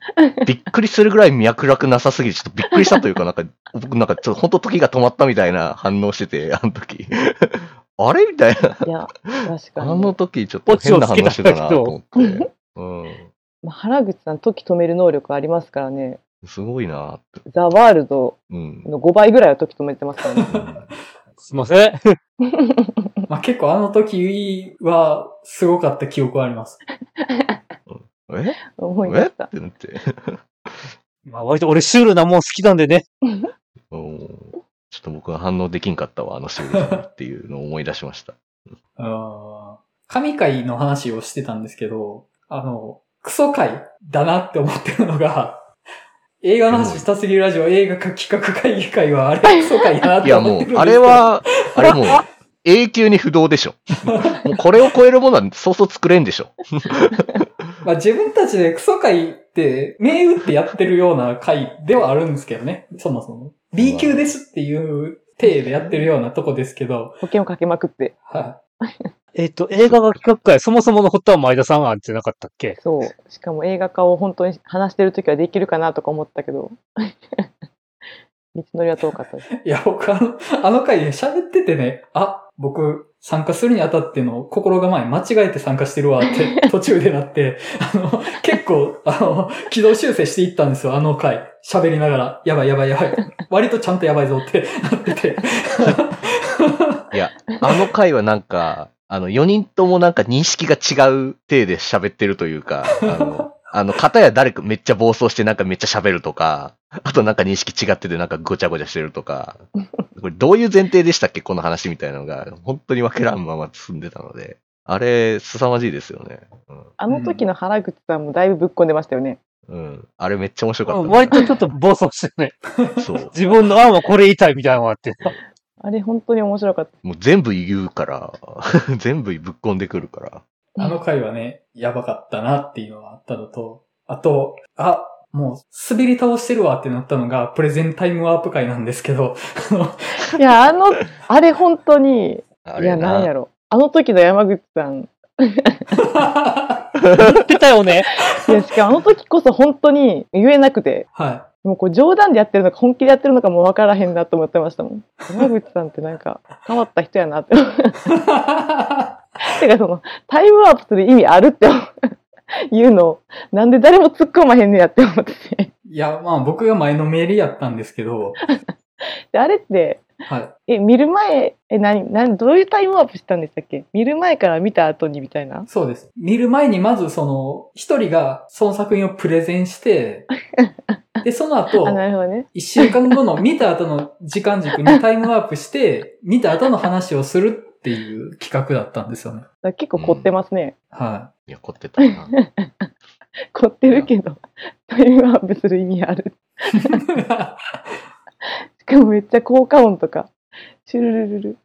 [0.45, 3.43] びっくりするぐらい脈絡なさすぎて、ちょっとびっくりしたというか、なんか、
[3.73, 7.07] 僕なんかちょっと本当時が止まったみたいな反応してて、あの時。
[8.01, 8.25] あれ？
[8.25, 8.77] みたいな。
[8.85, 9.07] いや
[9.47, 12.51] 確かあに、の時ちょっと変な反応してたなと思って。
[12.75, 13.05] うん。
[13.61, 17.49] まあ、原口さん時止める能力ありますからねすごいなって。
[17.51, 18.83] ザ・ワールドうん。
[18.85, 20.45] の5倍ぐらいは時止めてますからね
[21.37, 21.93] すいません。
[23.27, 26.79] まあ結構あの時はすごかった記憶はあります。
[28.31, 28.53] え？
[28.77, 29.57] 思いましたえ？
[29.57, 30.01] ってなって。
[31.25, 33.03] まあ割と俺シュールなもん好きなんでね。
[34.91, 38.33] うんちょっと僕は反応できんかったわ、あのシールさんっていうのを思い出しました。
[38.97, 39.77] うん
[40.07, 45.61] 神回の話をしてたんですけど、あの、クソ回だなって思ってるのが、
[46.41, 51.43] 映画の話したすぎるラジオ映画化企画会議会はあれ クソ回だなっいやもうて思ってるんですけど。、あれは、
[51.75, 52.05] あれもう、
[52.63, 53.75] 永久に不動でしょ。
[54.43, 56.47] もうこれを超えるものはそうそう作れんでしょ。
[57.85, 62.87] まあ自分たちでクソ回って、銘打ってやってるような回ではあるんですけどね。
[62.97, 63.53] そもそも。
[63.73, 68.15] B 級ですっていう体でやってるようなとこですけど、保険をかけまくって。
[68.23, 68.61] は
[69.35, 72.77] えっ、と、映画が企画会、そもそもの発端は前田さん案じゃなかったっけ？
[72.81, 73.31] そう。
[73.31, 76.71] しかも映画化を本当に話してる時はできるかなとか思ったけど。
[78.55, 79.53] 道のりは遠かったです。
[79.53, 79.61] い。
[79.65, 87.57] いや、僕あの、あの回で喋っててね、あ、僕、参加するにあたっての心構え間違えて参加してるわって 途中でなって、
[87.93, 91.49] あの、結構、あの、軌道修正していったんですよ、あの回。
[91.65, 93.15] 喋りながら、やばいやばいやばい。
[93.49, 95.37] 割とちゃんとやばいぞってなってて。
[97.13, 97.31] いや、
[97.61, 109.57] あの回はなんか、あの、4人ともなんか認識が違う体で喋ってるというか、あの、あの、片や誰かめっちゃ暴走してなんかめっちゃ喋るとか、あとなんか認識違っててなんかごちゃごちゃしてるとか、
[110.19, 116.41] これどういう前提でしたっけこの話みたいなのが、本当にわからんまま進んでたので、あれ、凄まじいですよね。
[116.97, 119.39] あの時の原口さんもだいぶぶっこんでましたよね。
[119.67, 119.77] うん。
[119.77, 120.07] うん。
[120.17, 122.51] あれめっちゃ面白かった、うん割とちょっと暴走してね。
[123.05, 123.29] そう。
[123.35, 125.13] 自分の案はこれ言いたいみたいなのがあって。
[125.81, 126.91] あれ本当に面白かった。
[127.03, 128.33] もう全部言うから、
[128.97, 130.41] 全部ぶっ込んでくるから。
[130.77, 135.57] あの回はね、やばかったなっていうのがあったのと、あと、あ、もう
[135.89, 139.35] 滑り倒してるわってなったのがプレゼンタイムワープ回なんですけど、
[140.37, 140.87] いや、あの、
[141.27, 143.49] あれ本当に、いや、あれななんやろ。
[143.69, 145.07] あの時の山口さん。
[145.37, 145.49] 言
[147.41, 148.03] ってたよね。
[148.47, 155.03] いや、しかもあの時こそ本当に言えなくて、はもうこう冗談でやってるのか本気でやってるのかも分からへんなと思ってましたもん。
[155.29, 157.55] 山口さんってなんか変わった人やなって。
[159.65, 159.69] い。
[159.69, 161.67] てかその、タイムワープする意味あるって
[162.71, 165.71] いうのを、なんで誰も突っ込まへんねやって思ってて。
[165.91, 168.33] いや、まあ僕が前のメールやったんですけど、
[169.31, 170.73] であれって、はい。
[170.73, 173.85] え、見る前、え、何、何、どういうタイムワープしたんでしたっけ？
[173.93, 175.63] 見る前から見た後にみたいな。
[175.67, 176.09] そうです。
[176.17, 180.27] 見る前にまずその、一人がその作品をプレゼンして、
[181.23, 182.47] で、その後あ、、なるほどね。
[182.53, 189.43] 一週間後の見た後の時間軸にタイムワープして、見た後の話をするっていう企画だったんですよね。
[189.61, 190.75] だ結構凝ってますね。
[190.89, 192.27] はいや、凝ってたな。
[193.53, 194.37] 凝ってるけど、
[194.87, 196.33] タイムワープする意味ある。
[198.79, 200.29] しかもめっちゃ効果音とか、
[200.85, 201.57] シュルルルル。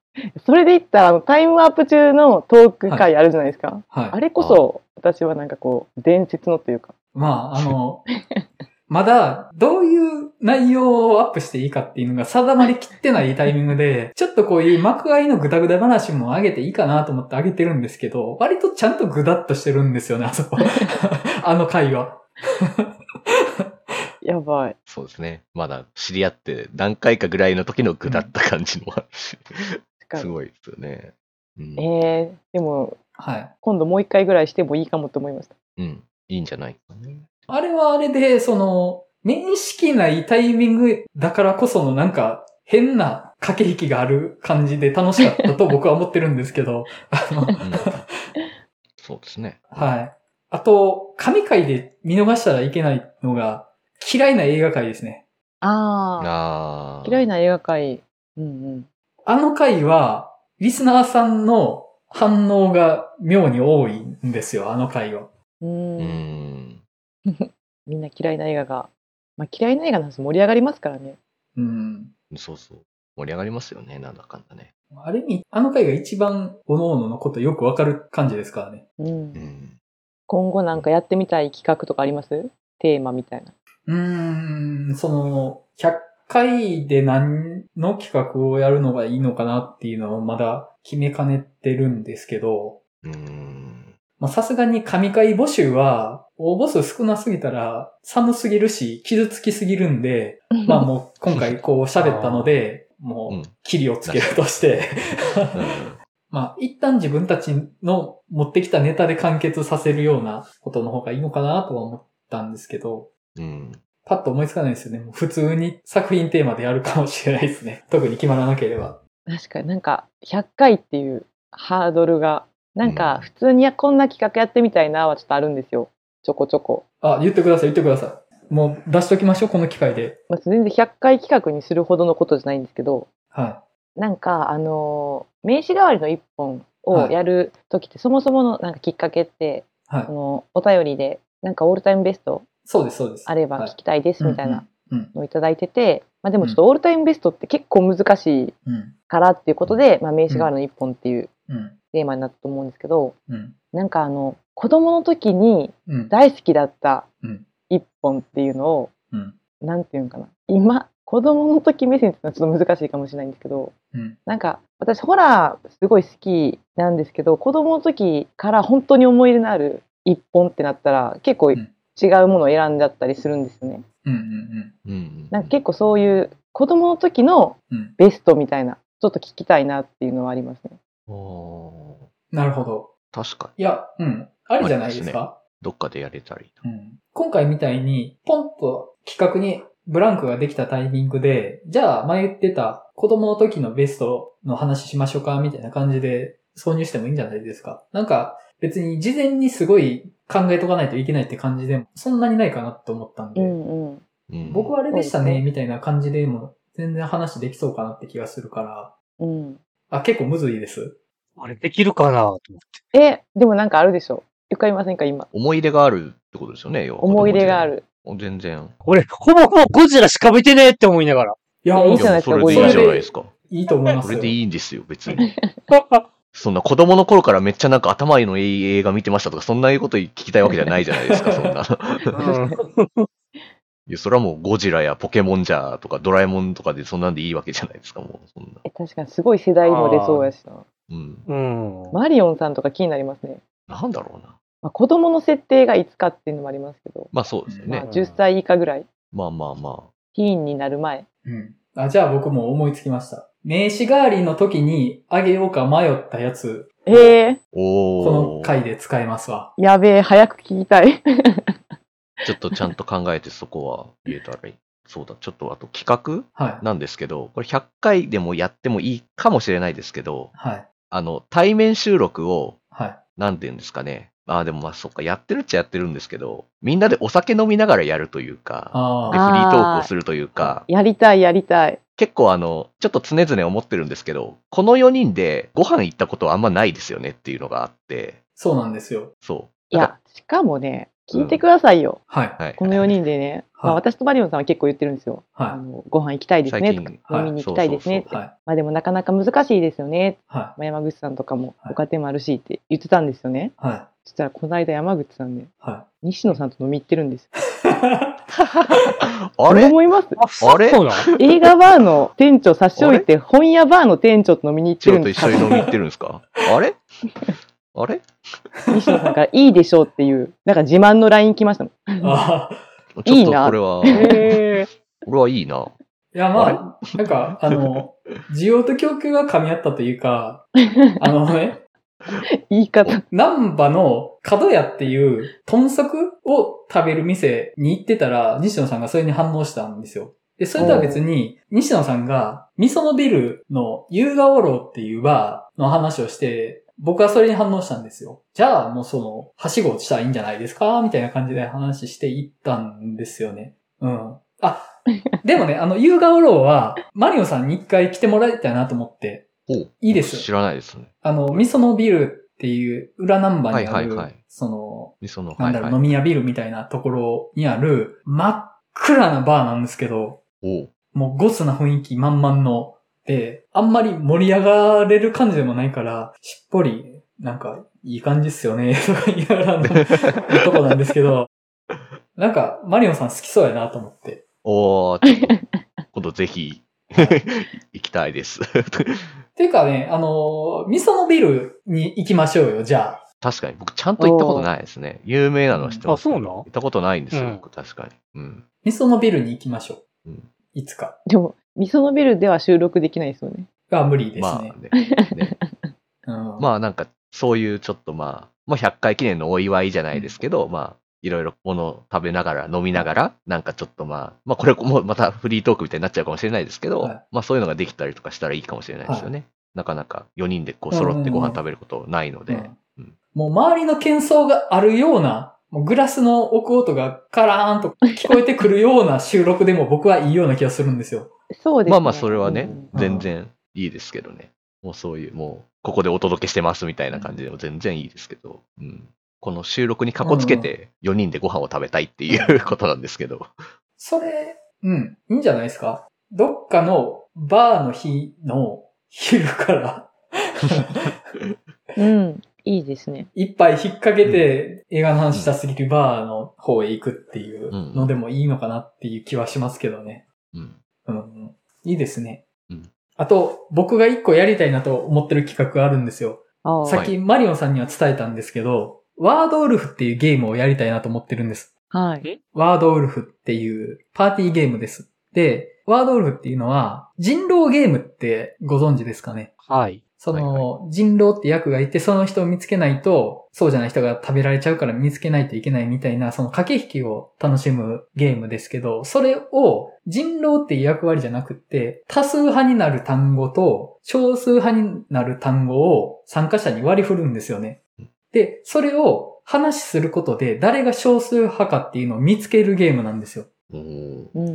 [0.46, 3.68] それで言ったら、あの、タイムワープ中のトーク会あるじゃないですか。
[3.68, 3.72] い。
[3.88, 4.10] はい。
[4.12, 6.94] あれこそ、私はなんかこう、伝説のというか。
[7.12, 8.04] まあ、あの、
[8.86, 20.58] まだ、どういう内容をアップしていいかっていうのが定まりきってないタイミングで、ちょっとこういう幕間のグダグダ話も上げていいかなと思って上げてるんですけど、割とちゃんとグダっとしてるんですよね、あそこ。
[21.42, 22.20] あの回は。
[24.20, 24.76] やばい。
[24.86, 25.42] そうですね。
[25.54, 29.38] まだ知り合って何回かぐらいの時の具だった感じのあるし、し
[30.08, 31.12] かもすごいですよね。
[31.58, 31.80] うん。
[31.80, 33.54] えー、でも、はい。
[33.60, 35.54] 今度もう一回ぐらいしてもいいかもと思いました。
[35.78, 36.02] うん。
[36.28, 37.18] いいんじゃないかね。
[37.46, 47.72] あれはあれで、その、面識ないタイミングだからこそのなんか変な駆け引きがある感じで楽しかったと僕は思ってるんですけど、あの、うん
[48.96, 49.60] そうですね。
[49.70, 50.16] はい。
[50.48, 53.68] あと、神回で見逃したらいけないのが、
[54.12, 55.26] 嫌いな映画界ですね。
[55.60, 57.04] ああ。
[57.06, 58.02] 嫌いな映画界。
[58.38, 58.88] うんうん。
[59.26, 63.92] あの回は、リスナーさんの反応が妙に多い
[64.26, 65.28] んですよ、あの回は。
[65.60, 65.66] う。
[65.66, 66.53] うんん。
[67.86, 68.88] みんな嫌いな映画が。
[69.36, 71.16] まあ嫌いな映画の話盛り上がりますからね。
[71.56, 72.12] うん。
[72.36, 72.78] そうそう。
[73.16, 74.74] 盛り上がりますよね、なんだかんだね。
[74.96, 78.86] ある意味、あの回が一番、各々のことよくわかる感じですからね。
[78.98, 79.12] うんう。
[79.38, 79.78] ん。
[80.26, 82.50] 今後なんかやってみたい企画とかあります？
[82.78, 83.52] テーマみたいな。
[83.86, 85.98] うーん、その、100
[86.28, 93.94] 回で何の企画をやるのがいいのかなっていうのをまだ決めかねてるんですけど、うん。
[94.18, 104.82] まあさすがに神回募集は、応募数少なすぎたら寒すぎるし、傷つきすぎるんで、まあもう今回こう喋ったので、 もうんう、キリをつけるとして、
[106.30, 113.72] まあ一旦自分たちの持ってきたネタで完結させるようなことの方がいいのかなとは思ったんですけど、うん。
[114.06, 115.00] パッと思いつかないですよね。
[115.00, 117.84] もう普通に作品テーマでやるかもしれないですね。
[117.90, 119.00] 特に決まらなければ。
[119.26, 125.88] 確かになんか100回っていうハードルが、なんか普通にこんな企画やってみたいなはちょっとあるんですよ。
[126.24, 126.84] ちょこちょこ。
[127.00, 128.52] あ、言ってください、言ってください。
[128.52, 130.18] もう出しときましょう、この機会で。
[130.28, 133.62] まあ、全然100回企画にするほどのことじゃないんですけど、は
[133.96, 139.94] なんかあのー名刺代わりの一本をやる時って、そもそものなんかきっかけって、い。
[139.94, 140.10] はいあ。
[140.10, 143.24] のお便りでなんかオールタイムベストそうです、そうです。
[143.26, 144.98] あれば聞きたいですみたいなうん。
[144.98, 145.10] うん。
[145.14, 148.94] のをいただいてて、まあ、でもちょっとオールタイムベストって結構難しいうん。
[149.08, 151.72] からっていうことで、まあ、名刺代わりの一本っていううん。
[151.92, 153.54] テーマになったと思うんですけどうん。
[153.74, 156.08] なんかあの子供の時にうん。
[156.08, 157.46] 大好きだったうん。
[157.68, 159.34] 一本っていうのをうん。
[159.60, 164.16] なんていうんかな今子供の時目線っていうのはちょっと難しいかもしれないんですけどうん。
[164.26, 171.68] なんか私ホラーすごい好きなんですけど子供の時から本当に思い入れのある一本ってなったら結構違ん
[172.24, 173.82] うものを選んじゃったりするんですよね。
[174.04, 174.14] うん。
[174.86, 174.92] うん。
[174.92, 175.28] うん。
[175.30, 177.94] なんか結構そういう子供の時のうん。
[177.96, 180.78] ベストみたいなちょっと聞きたいなっていうのはありますね。
[182.32, 182.93] なるほど。
[183.14, 183.62] 確かに。
[183.62, 184.28] いや、うん。
[184.46, 186.70] ありじゃないですありかどっかでやれたらいいな。
[186.70, 186.98] うん。
[187.12, 197.84] 今回みたいに、ポンと企画にブランクができたタイミングで、じゃあ前言ってた子供の時のベストの話しましょうかみたいな感じで挿入してもいいんじゃないですか？
[197.92, 204.02] なんか別に事前にすごい考えとかないといけないって感じでもそんなにないかなと思ったんで、うんうん。
[204.30, 209.60] うん僕はあれでしたねみたいな感じでも全然話できそうかなって気がするから、うん。
[209.90, 210.96] あ、結構むずいです。
[211.36, 212.40] あれできるかなと思っ
[212.92, 212.98] て。
[212.98, 215.28] え、でもなんかあるでしょよくありませんか今。
[215.32, 217.66] 思い入れがあるってことですよね、要は思い入れがあ。
[217.66, 217.84] る。
[218.18, 218.68] 全然。
[218.80, 221.34] 俺、ほぼほぼゴジラしか見てねえって思いながら。
[221.64, 223.24] いや、いやいもいうじゃないですかそれでいいじゃないですか。
[223.50, 224.08] いいと思いますよ。
[224.10, 225.34] それでいいんですよ、別に。
[226.32, 231.62] そんな子供の頃からめっちゃなんか頭のいい映画見てましたとか、そんなこと聞きたいわけじゃないじゃないですか、そんな。
[233.86, 238.28] いや、それはもうゴジラやポケモンじゃとかドラえもんとかでそんなんでいいわけじゃないですか、もう。
[238.32, 238.60] そんな。
[238.64, 240.64] え確かにすごい世代も出そうやしな。
[240.90, 241.24] うん。
[241.26, 241.34] う
[241.88, 241.92] ん。
[241.92, 243.38] マリオンさんとか気になりますね。
[243.68, 244.36] なんだろうな。
[244.62, 247.90] まあ、子供の設定がいつかっていうのもありますけど、まあそうですよまあ、ね。
[247.90, 251.06] 10歳以下ぐらい、まあまあまティーンになる前。
[251.26, 251.54] うん。
[251.76, 253.28] あ、じゃあ僕も思いつきました。
[253.44, 257.38] 名刺代わりの時にあげようか迷ったやつ、え。
[257.52, 258.38] おこー。
[258.38, 259.52] の回で使えますわ。
[259.58, 261.02] やべえ、早く聞きたい。
[262.24, 264.54] ちょっとちゃんと考えてそこは言えたらいい。
[264.86, 266.64] そうだ、ちょっとあと企画はい。
[266.64, 270.66] なんですけど、これ100回でもやってもいいかもしれないですけど、はい。
[270.94, 272.98] あの、対面収録を、はい。
[273.16, 274.12] なんて言うんですかね。
[274.28, 278.70] ああ、でもまあそっか、やってるっちゃやってるんですけど、みんなでお酒飲みながらやるというか、
[279.12, 281.80] で、あフリートークをするというか、やりたい、やりたい。
[281.96, 289.10] 結構あの、ちょっと常々思ってるんですけど、この4人でご飯行ったことはあんまないですよねっていうのがあって、そうなんですよ。
[289.20, 289.74] そう。
[289.74, 292.00] いや、しかもね、聞いてくださいよ。
[292.06, 292.34] はい。
[292.38, 292.54] はい。
[292.54, 295.22] この4人でね、まあ、はい私とマリオンさんは結構言ってるんですよ。
[295.34, 298.04] あはのご飯行きたいですねとか、飲みに行きたいですねっい。
[298.04, 298.14] て。
[298.16, 298.34] はい。
[298.46, 300.18] まあでもなかなか難しいですよね。
[300.26, 303.52] はまあ、山口さんとかもはいご家庭もあるしって言ってたんですよね。
[303.62, 303.66] い。
[303.66, 305.46] はそしたらこの間山口さんね、い。
[305.58, 307.30] は西野さんと飲み行ってるんですよ。
[309.38, 309.64] あれ？
[309.66, 310.08] 思います？
[310.46, 316.22] あれそうなん映画バーの店長差し置いて、本屋バーの店長と飲みに行ってるんです緒に飲み行ってるんですか？
[316.54, 316.74] あれ？
[317.74, 318.00] あれ？
[318.68, 321.98] 西野さんからいいでしょうっていう、なんか自慢の LINE 来ましたもん。
[321.98, 322.00] い。
[322.04, 322.48] あ
[322.94, 324.66] ちょっといいなこれは、へ
[325.04, 325.66] これはいいな。
[326.14, 327.94] いや、まあ、なんか、あの、
[328.32, 330.46] 需要と供給が噛み合ったというか、
[331.00, 331.64] あのね、
[332.50, 333.02] 言い方。
[333.10, 340.14] 南波の角屋っていう豚足を食べる店に行ってたら、西野さんがそれに反応したんですよ。
[340.38, 348.22] で、それとは別に、西野さんが、味噌のビルの優雅オロっていうバーの話をして、僕はそれに反応したんですよ。
[348.34, 350.82] じゃあ、もうその、はしごしたらいいんじゃないですか？
[350.82, 353.56] みたいな感じで話していったんですよね。
[353.80, 354.16] うん。
[354.42, 354.62] あ、
[355.24, 360.92] でもね、あの、優雅オロは、マリオさんに一回来てもらいたいなと思って、おいいです知らないですね。
[361.02, 370.22] あの、味噌のビルっていう裏ナンバーにある、はいはいはいその、味噌の、なんだろう、はいはい飲み屋ビルみたいなところにある、真っ暗なバーなんですけど、
[370.92, 372.73] もうゴスな雰囲気満々の、で、
[373.52, 379.64] あんまり盛り上がれる感じでもないから、しっぽり、なんか、いい感じっすよね、 とか言いながらの
[380.44, 381.28] とこなんですけど、
[382.16, 384.26] なんか、マリオンさん好きそうやなと思って。
[384.42, 385.44] おー、ちょっと、
[385.92, 386.62] 今度ぜひ、
[387.72, 388.40] 行きたいです。
[389.34, 393.04] ていうかね、あの、味噌のビルに行きましょうよ、じゃあ。
[393.20, 395.00] 確かに、僕ちゃんと行ったことないですね。
[395.04, 396.00] 有名なのは知ってます？
[396.00, 398.20] あそうなん行ったことないんですよ、うん僕確かに。
[398.20, 398.44] うん。
[398.64, 400.10] 味噌のビルに行きましょう。
[400.10, 400.98] うんいつか。
[401.06, 403.46] でも、味噌のビルでは収録できないですよね。
[403.70, 404.52] が無理ですまあね。
[404.60, 404.70] ね。
[405.14, 405.38] ね
[406.06, 419.24] うんまあなんか、そういうちょっとまあ、まあ100回記念のお祝いじゃないですけど、まあ、いろいろものを食べながら、飲みながら、なんかちょっとまあ、まあこれもまたフリートークみたいになっちゃうかもしれないですけど、はいまあそういうのができたりとかしたらいいかもしれないですよね。
[419.54, 422.56] なかなか4人でこう揃ってご飯食べることないので、うん
[423.14, 431.10] もう周りの喧騒があるような、もうグラスの置く音がカラーンと聞こえてくるような収録でも僕はいいような気がするんですよ。
[431.32, 431.70] そうですね。
[431.70, 434.32] まあまあそれはね、うん全然いいですけどね。
[434.62, 438.88] もうそういう、もう、ここでお届けしてますみたいな感じでも全然いいですけど、うん。
[439.20, 443.26] この収録にかこつけて4人でご飯を食べたいっていう ことなんですけど。
[443.76, 445.86] それ、うん、いいんじゃないですか？
[446.10, 449.90] どっかのバーの日の昼から
[451.76, 452.22] うん。
[452.44, 453.06] いいですね。
[453.14, 460.06] 一杯引っ掛けて映画の話したすぎるバーの方へ行くっていうのでもいいのかなっていう気はしますけどね。
[460.34, 460.56] うん。
[461.64, 462.26] いいですね。
[462.50, 466.20] うんあと、僕が一個やりたいなと思ってる企画があるんですよ。
[466.44, 466.66] ああ。
[466.66, 471.56] さっきマリオンさんには伝えたんですけど、ワードウルフっていうゲームをやりたいなと思ってるんです。
[471.70, 472.22] はい。
[472.34, 474.92] ワードウルフっていうパーティーゲームです。
[475.12, 479.34] で、ワードウルフっていうのは人狼ゲームってご存知ですかね？
[479.38, 479.83] はい。
[480.04, 497.62] その、人狼って役がいて、その人を見つけないと、そうじゃない人が食べられちゃうから見つけないといけないみたいな、その駆け引きを楽しむゲームですけど、それを人狼っていう役割じゃなくって、多数派になる単語と少数派になる単語を参加者に割り振るんですよね。
[498.12, 503.24] で、それを話することで、誰が少数派かっていうのを見つけるゲームなんですよ。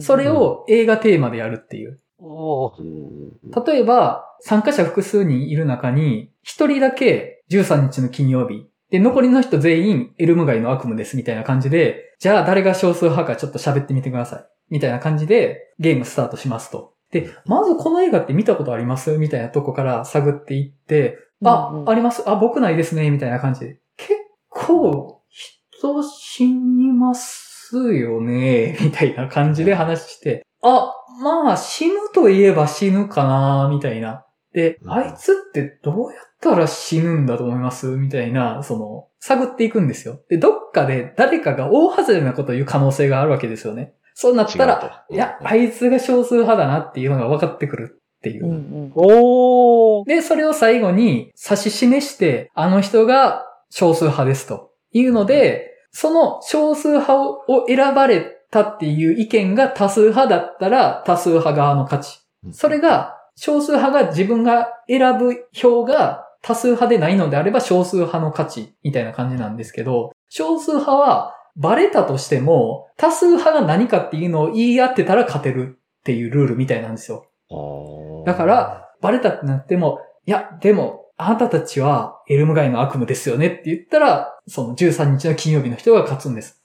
[0.02, 2.00] それを映画テーマでやるっていう。
[2.22, 8.68] 例えば、参加者複数人いる中に、一人だけ13日の金曜日。
[8.90, 14.46] で、残りの人全員エルム街の悪夢ですみたいな感じで、じゃあ誰が少数派かちょっと喋ってみてください。
[14.70, 16.94] みたいな感じでゲームスタートしますと。
[17.12, 19.18] で、まずこの映画って見たことあります？
[19.18, 22.30] みたいなとこから探っていって、あ、うんうんあります。
[22.30, 23.10] あ、僕ないですね。
[23.10, 23.80] みたいな感じで。
[23.98, 24.14] 結
[24.50, 28.78] 構、人死にますよね。
[28.82, 33.70] みたいな感じで話して、あ、まあ死ぬといえば死ぬかな。
[33.72, 34.26] みたいな。
[34.54, 37.88] で、うんあいつってどうやったら死ぬんだと思います？
[37.88, 40.22] みたいな、その、探っていくんですよ。
[40.30, 43.94] で、どっかで誰かが大外れなことを言う可能性があるわけですよね。
[44.14, 48.46] そうなったら、いや、あいつが少数派だなっていうのが分かってくるっていう。
[48.46, 48.92] うんうん。
[48.96, 62.20] おーで、それを最後に指し示して、あの人が少数派ですというので、その少数派を選ばれたっていう意見が多数派だったら多数派側の勝ち。
[62.52, 77.26] それが少数派が自分が選ぶ票が多数派でないのであれば少数派の勝ちみたいな感じなんですけど、少数派はバレたとしても多数派が何かっていうのを言い合ってたら勝てるっていうルールみたいなんですよ。
[78.26, 86.59] だから、バレたってなっても、いや、でも、あなたたちはエルム街の悪夢ですよねって言ったら、その13日の金曜日の人が勝つんです。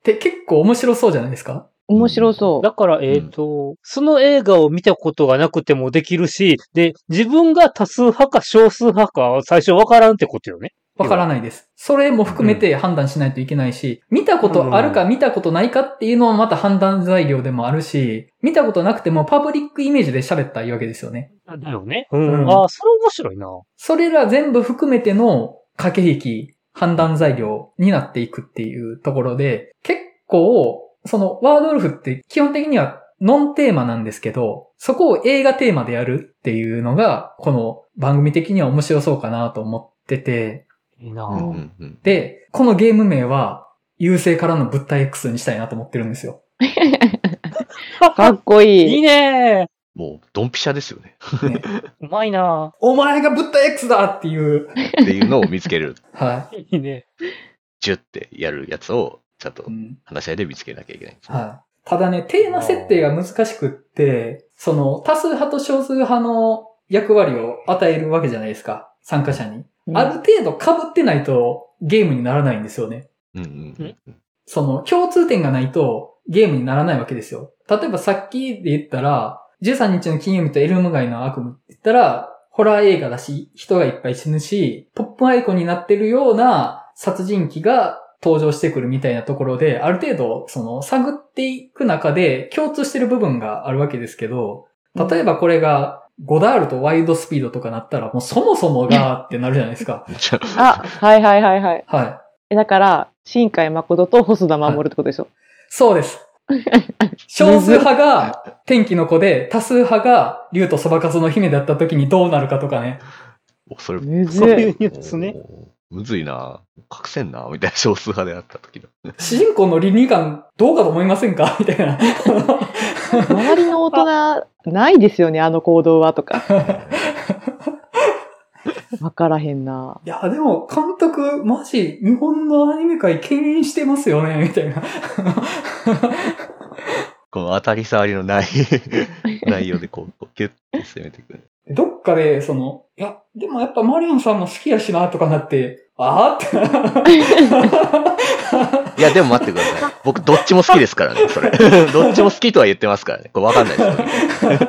[0.00, 1.66] おって結構面白そうじゃないですか？
[1.88, 2.62] 面白そう。
[2.62, 10.72] だから、えっ、と、その映画を見たことがなくてもできるし、で、自分が多数派か少数派かは最初わからんってことよね。
[10.96, 11.68] わからないです。
[11.76, 21.32] それも含めて判断しないといけないし、見たことあるか見たことないかっていうのもまた判断材料でもあるし、見たことなくてもパブリックイメージで喋ったらいいわけですよね。
[21.46, 22.06] だよね。
[22.12, 22.42] うん。
[22.42, 23.46] うんああ、それ面白いな。
[23.76, 40.66] それら全部含めての駆け引き、判断材料になっていくっていうところで、結構、そのワードウルフって基本的にはノンテーマなんですけど、そこを映画テーマでやるっていうのが、この番組的には面白そうかなと思っってて、
[40.98, 41.28] いいな。
[42.02, 43.68] で、このゲーム名は、
[43.98, 46.42] 優勢からの物体 X にしたいなと思ってるんですよ。
[48.16, 48.94] かっこいい。
[48.94, 51.16] いいねもう、ドンピシャですよね。
[51.48, 51.60] ね
[52.00, 54.70] うまいなお前が物体 X だっていう。
[54.70, 55.94] っていうのを見つける。
[56.12, 57.06] はいいね。
[57.80, 59.66] ジュってやるやつを、ちゃんとい。
[59.66, 61.38] うん話し合いで見つけなきゃいけないんですね。
[61.38, 61.70] はい。
[61.84, 68.92] ただね、テーマ設定が難しくって、その、多数派と少数派の役割を与えるわけじゃないですか。
[69.02, 69.56] 参加者に。
[69.86, 73.08] うんある程度被ってないとゲームにならないんですよね。
[73.34, 74.16] うんうんうんうん。
[74.46, 77.52] その、共通点がないとゲームにならないわけですよ。
[77.68, 100.04] 例えばさっきで言ったら、13日の金曜日とエルム街の悪夢って言ったら、ホラー映画だし、人がいっぱい死ぬし、ポップアイコンになってるような殺人鬼が登場してくるみたいなところで、ある程度、その、探っていく中で共通してる部分があるわけですけど、例えばこれが、ゴダールとワイドスピードとかなったら、もうそもそもがってなるじゃないですか。
[100.58, 101.84] あ、はいはいはいはい。
[101.86, 102.20] はい。
[102.50, 105.28] えだから、新海誠と細田守ってことでしょ？
[105.70, 106.18] そうです。
[107.26, 112.98] 少数派が天気の子で、多数派が竜とそばかすの姫だった時にどうなるかとかね。
[113.72, 114.64] あそれ、むずそうい。
[114.64, 115.34] いうね。
[115.90, 118.88] むずいな隠せんなみたいな少数派であった時の。
[119.18, 121.56] 主人公の倫理観どうかと思いませんか？
[121.60, 121.98] みたいな。
[123.28, 126.42] 周りの大人、ないですよね、あの行動はとか。
[129.00, 130.00] わからへんな。
[130.04, 134.82] いや、でも、監督、マジ、日本のアニメ界牽引してますよね、みたいな。
[137.30, 138.44] この当たり障りのない
[139.46, 141.40] 内容でこう、こうキュッて攻めていく。
[141.68, 147.14] どっかで、その、いや、でもやっぱマリオンさんも好きやしな、とかなって、あーって。
[148.98, 149.92] いや、でも待ってください。
[150.04, 151.50] 僕、どっちも好きですからね、それ。
[151.92, 153.30] どっちも好きとは言ってますからね。
[153.32, 154.58] これわかんないですよね。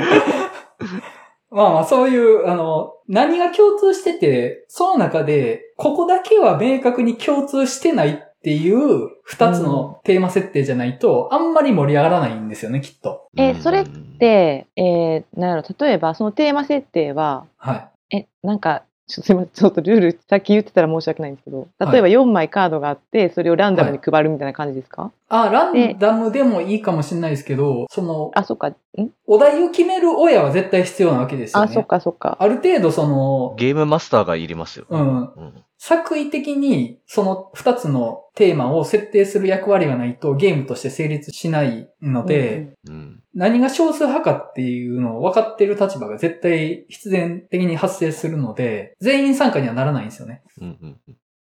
[1.49, 13.27] まあまあ、そういう、あの、何が共通してて、その中で、ここだけは明確に共通してないっていう二つのテーマ設定じゃないと、あんまり盛り上がらないんですよね、きっと。
[13.37, 18.17] えそれっうん、で、えー、なんやろ、例えばそのテーマ設定は、はい。
[18.17, 28.69] え、なんか、ちょすいません、ちょっとルール、さっき言ってたら申し訳ないんですけど、例えば4枚カードがあって、それをランダムに配るみたいな感じですか、あ、ランダムでもいいかもしれないですけど、その、あ、そっか。
[28.69, 28.75] ん？
[29.27, 31.73] お題を決める親は絶対必要なわけですよあ、ね。
[31.73, 32.37] そっかそっか。
[32.39, 34.87] ある程度その、ゲームマスターがいりますよ。
[34.89, 35.19] うん。
[35.19, 35.63] うん。
[35.83, 43.23] 作為的にその二つのテーマを設定する役割がないとゲームとして成立しないので、うん。
[43.33, 50.43] 何が少数派かっていうのを分かっている立場が絶対必然的に発生するので、全員参加にはならないんですよね。
[50.61, 50.97] うん。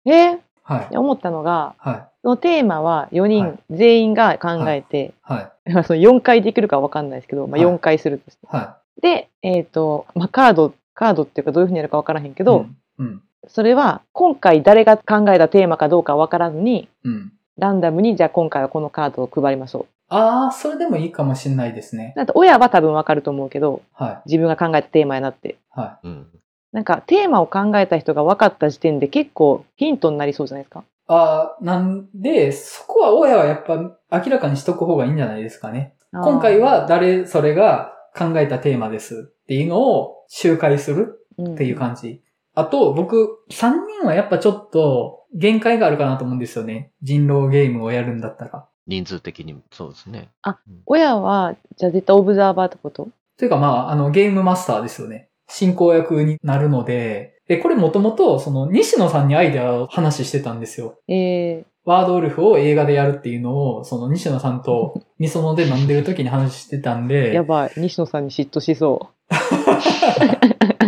[0.07, 0.11] うん。
[0.11, 0.39] え？
[0.63, 0.97] はい。
[0.97, 2.09] 思ったのが、はい。
[2.23, 5.71] そのテーマは4人、はい全員が考えて、はい。
[5.71, 8.47] まあ その4回できるかわかんないですけど、まあ、はい4回するとして。
[8.47, 12.47] はで、えっ、と、まあ、カード、カードっていうかどういうふうにやるかわからへんけい。
[12.47, 12.67] ど、
[12.99, 13.07] うん。
[13.07, 13.23] うん。
[13.49, 17.33] それは今回誰が考えたテーマかどうかわからずに、うん。
[17.57, 19.87] ランダムにじゃあ今回はこのカードを配りましょう。
[20.09, 22.15] ああ、それでもいいかもしれないですね。
[22.17, 24.31] だって親は多分わかると思うけど、はい。
[24.31, 25.57] 自分が考えたテーマやなって。
[25.71, 26.27] はうん。
[26.73, 30.81] なんかテーマを考えた人が分かった時点で結構ヒントになりそうじゃないですか。
[30.81, 30.83] い。
[31.09, 35.95] ああ、なんで、そこは親はやっぱ明らかにしとく方がいいんじゃないですかね。
[36.13, 42.23] 今回は誰それが考えたテーマですっていうのを周回するっていう感じ。
[42.55, 46.93] あと、僕、3人はやっぱちょっと限界があるかなと思うんですよね。
[47.03, 48.67] 人狼ゲームをやるんだったら。
[48.87, 50.31] 人数的にもそうですね。
[50.87, 53.09] 親は、じゃあ絶対オブザーバーってこと？
[53.39, 55.29] というかまあ、あの、ゲームマスターですよね。
[55.49, 60.99] 進行役になるので、で、これもともと、その、西野さんにアイデアを話してたんですよ。
[61.09, 67.73] えワードウルフを映画でやるっていうのを、その西野さんと、みそので飲んでる時に話してたんー、で、 やばい。
[67.77, 69.09] 西野さんに嫉妬しそ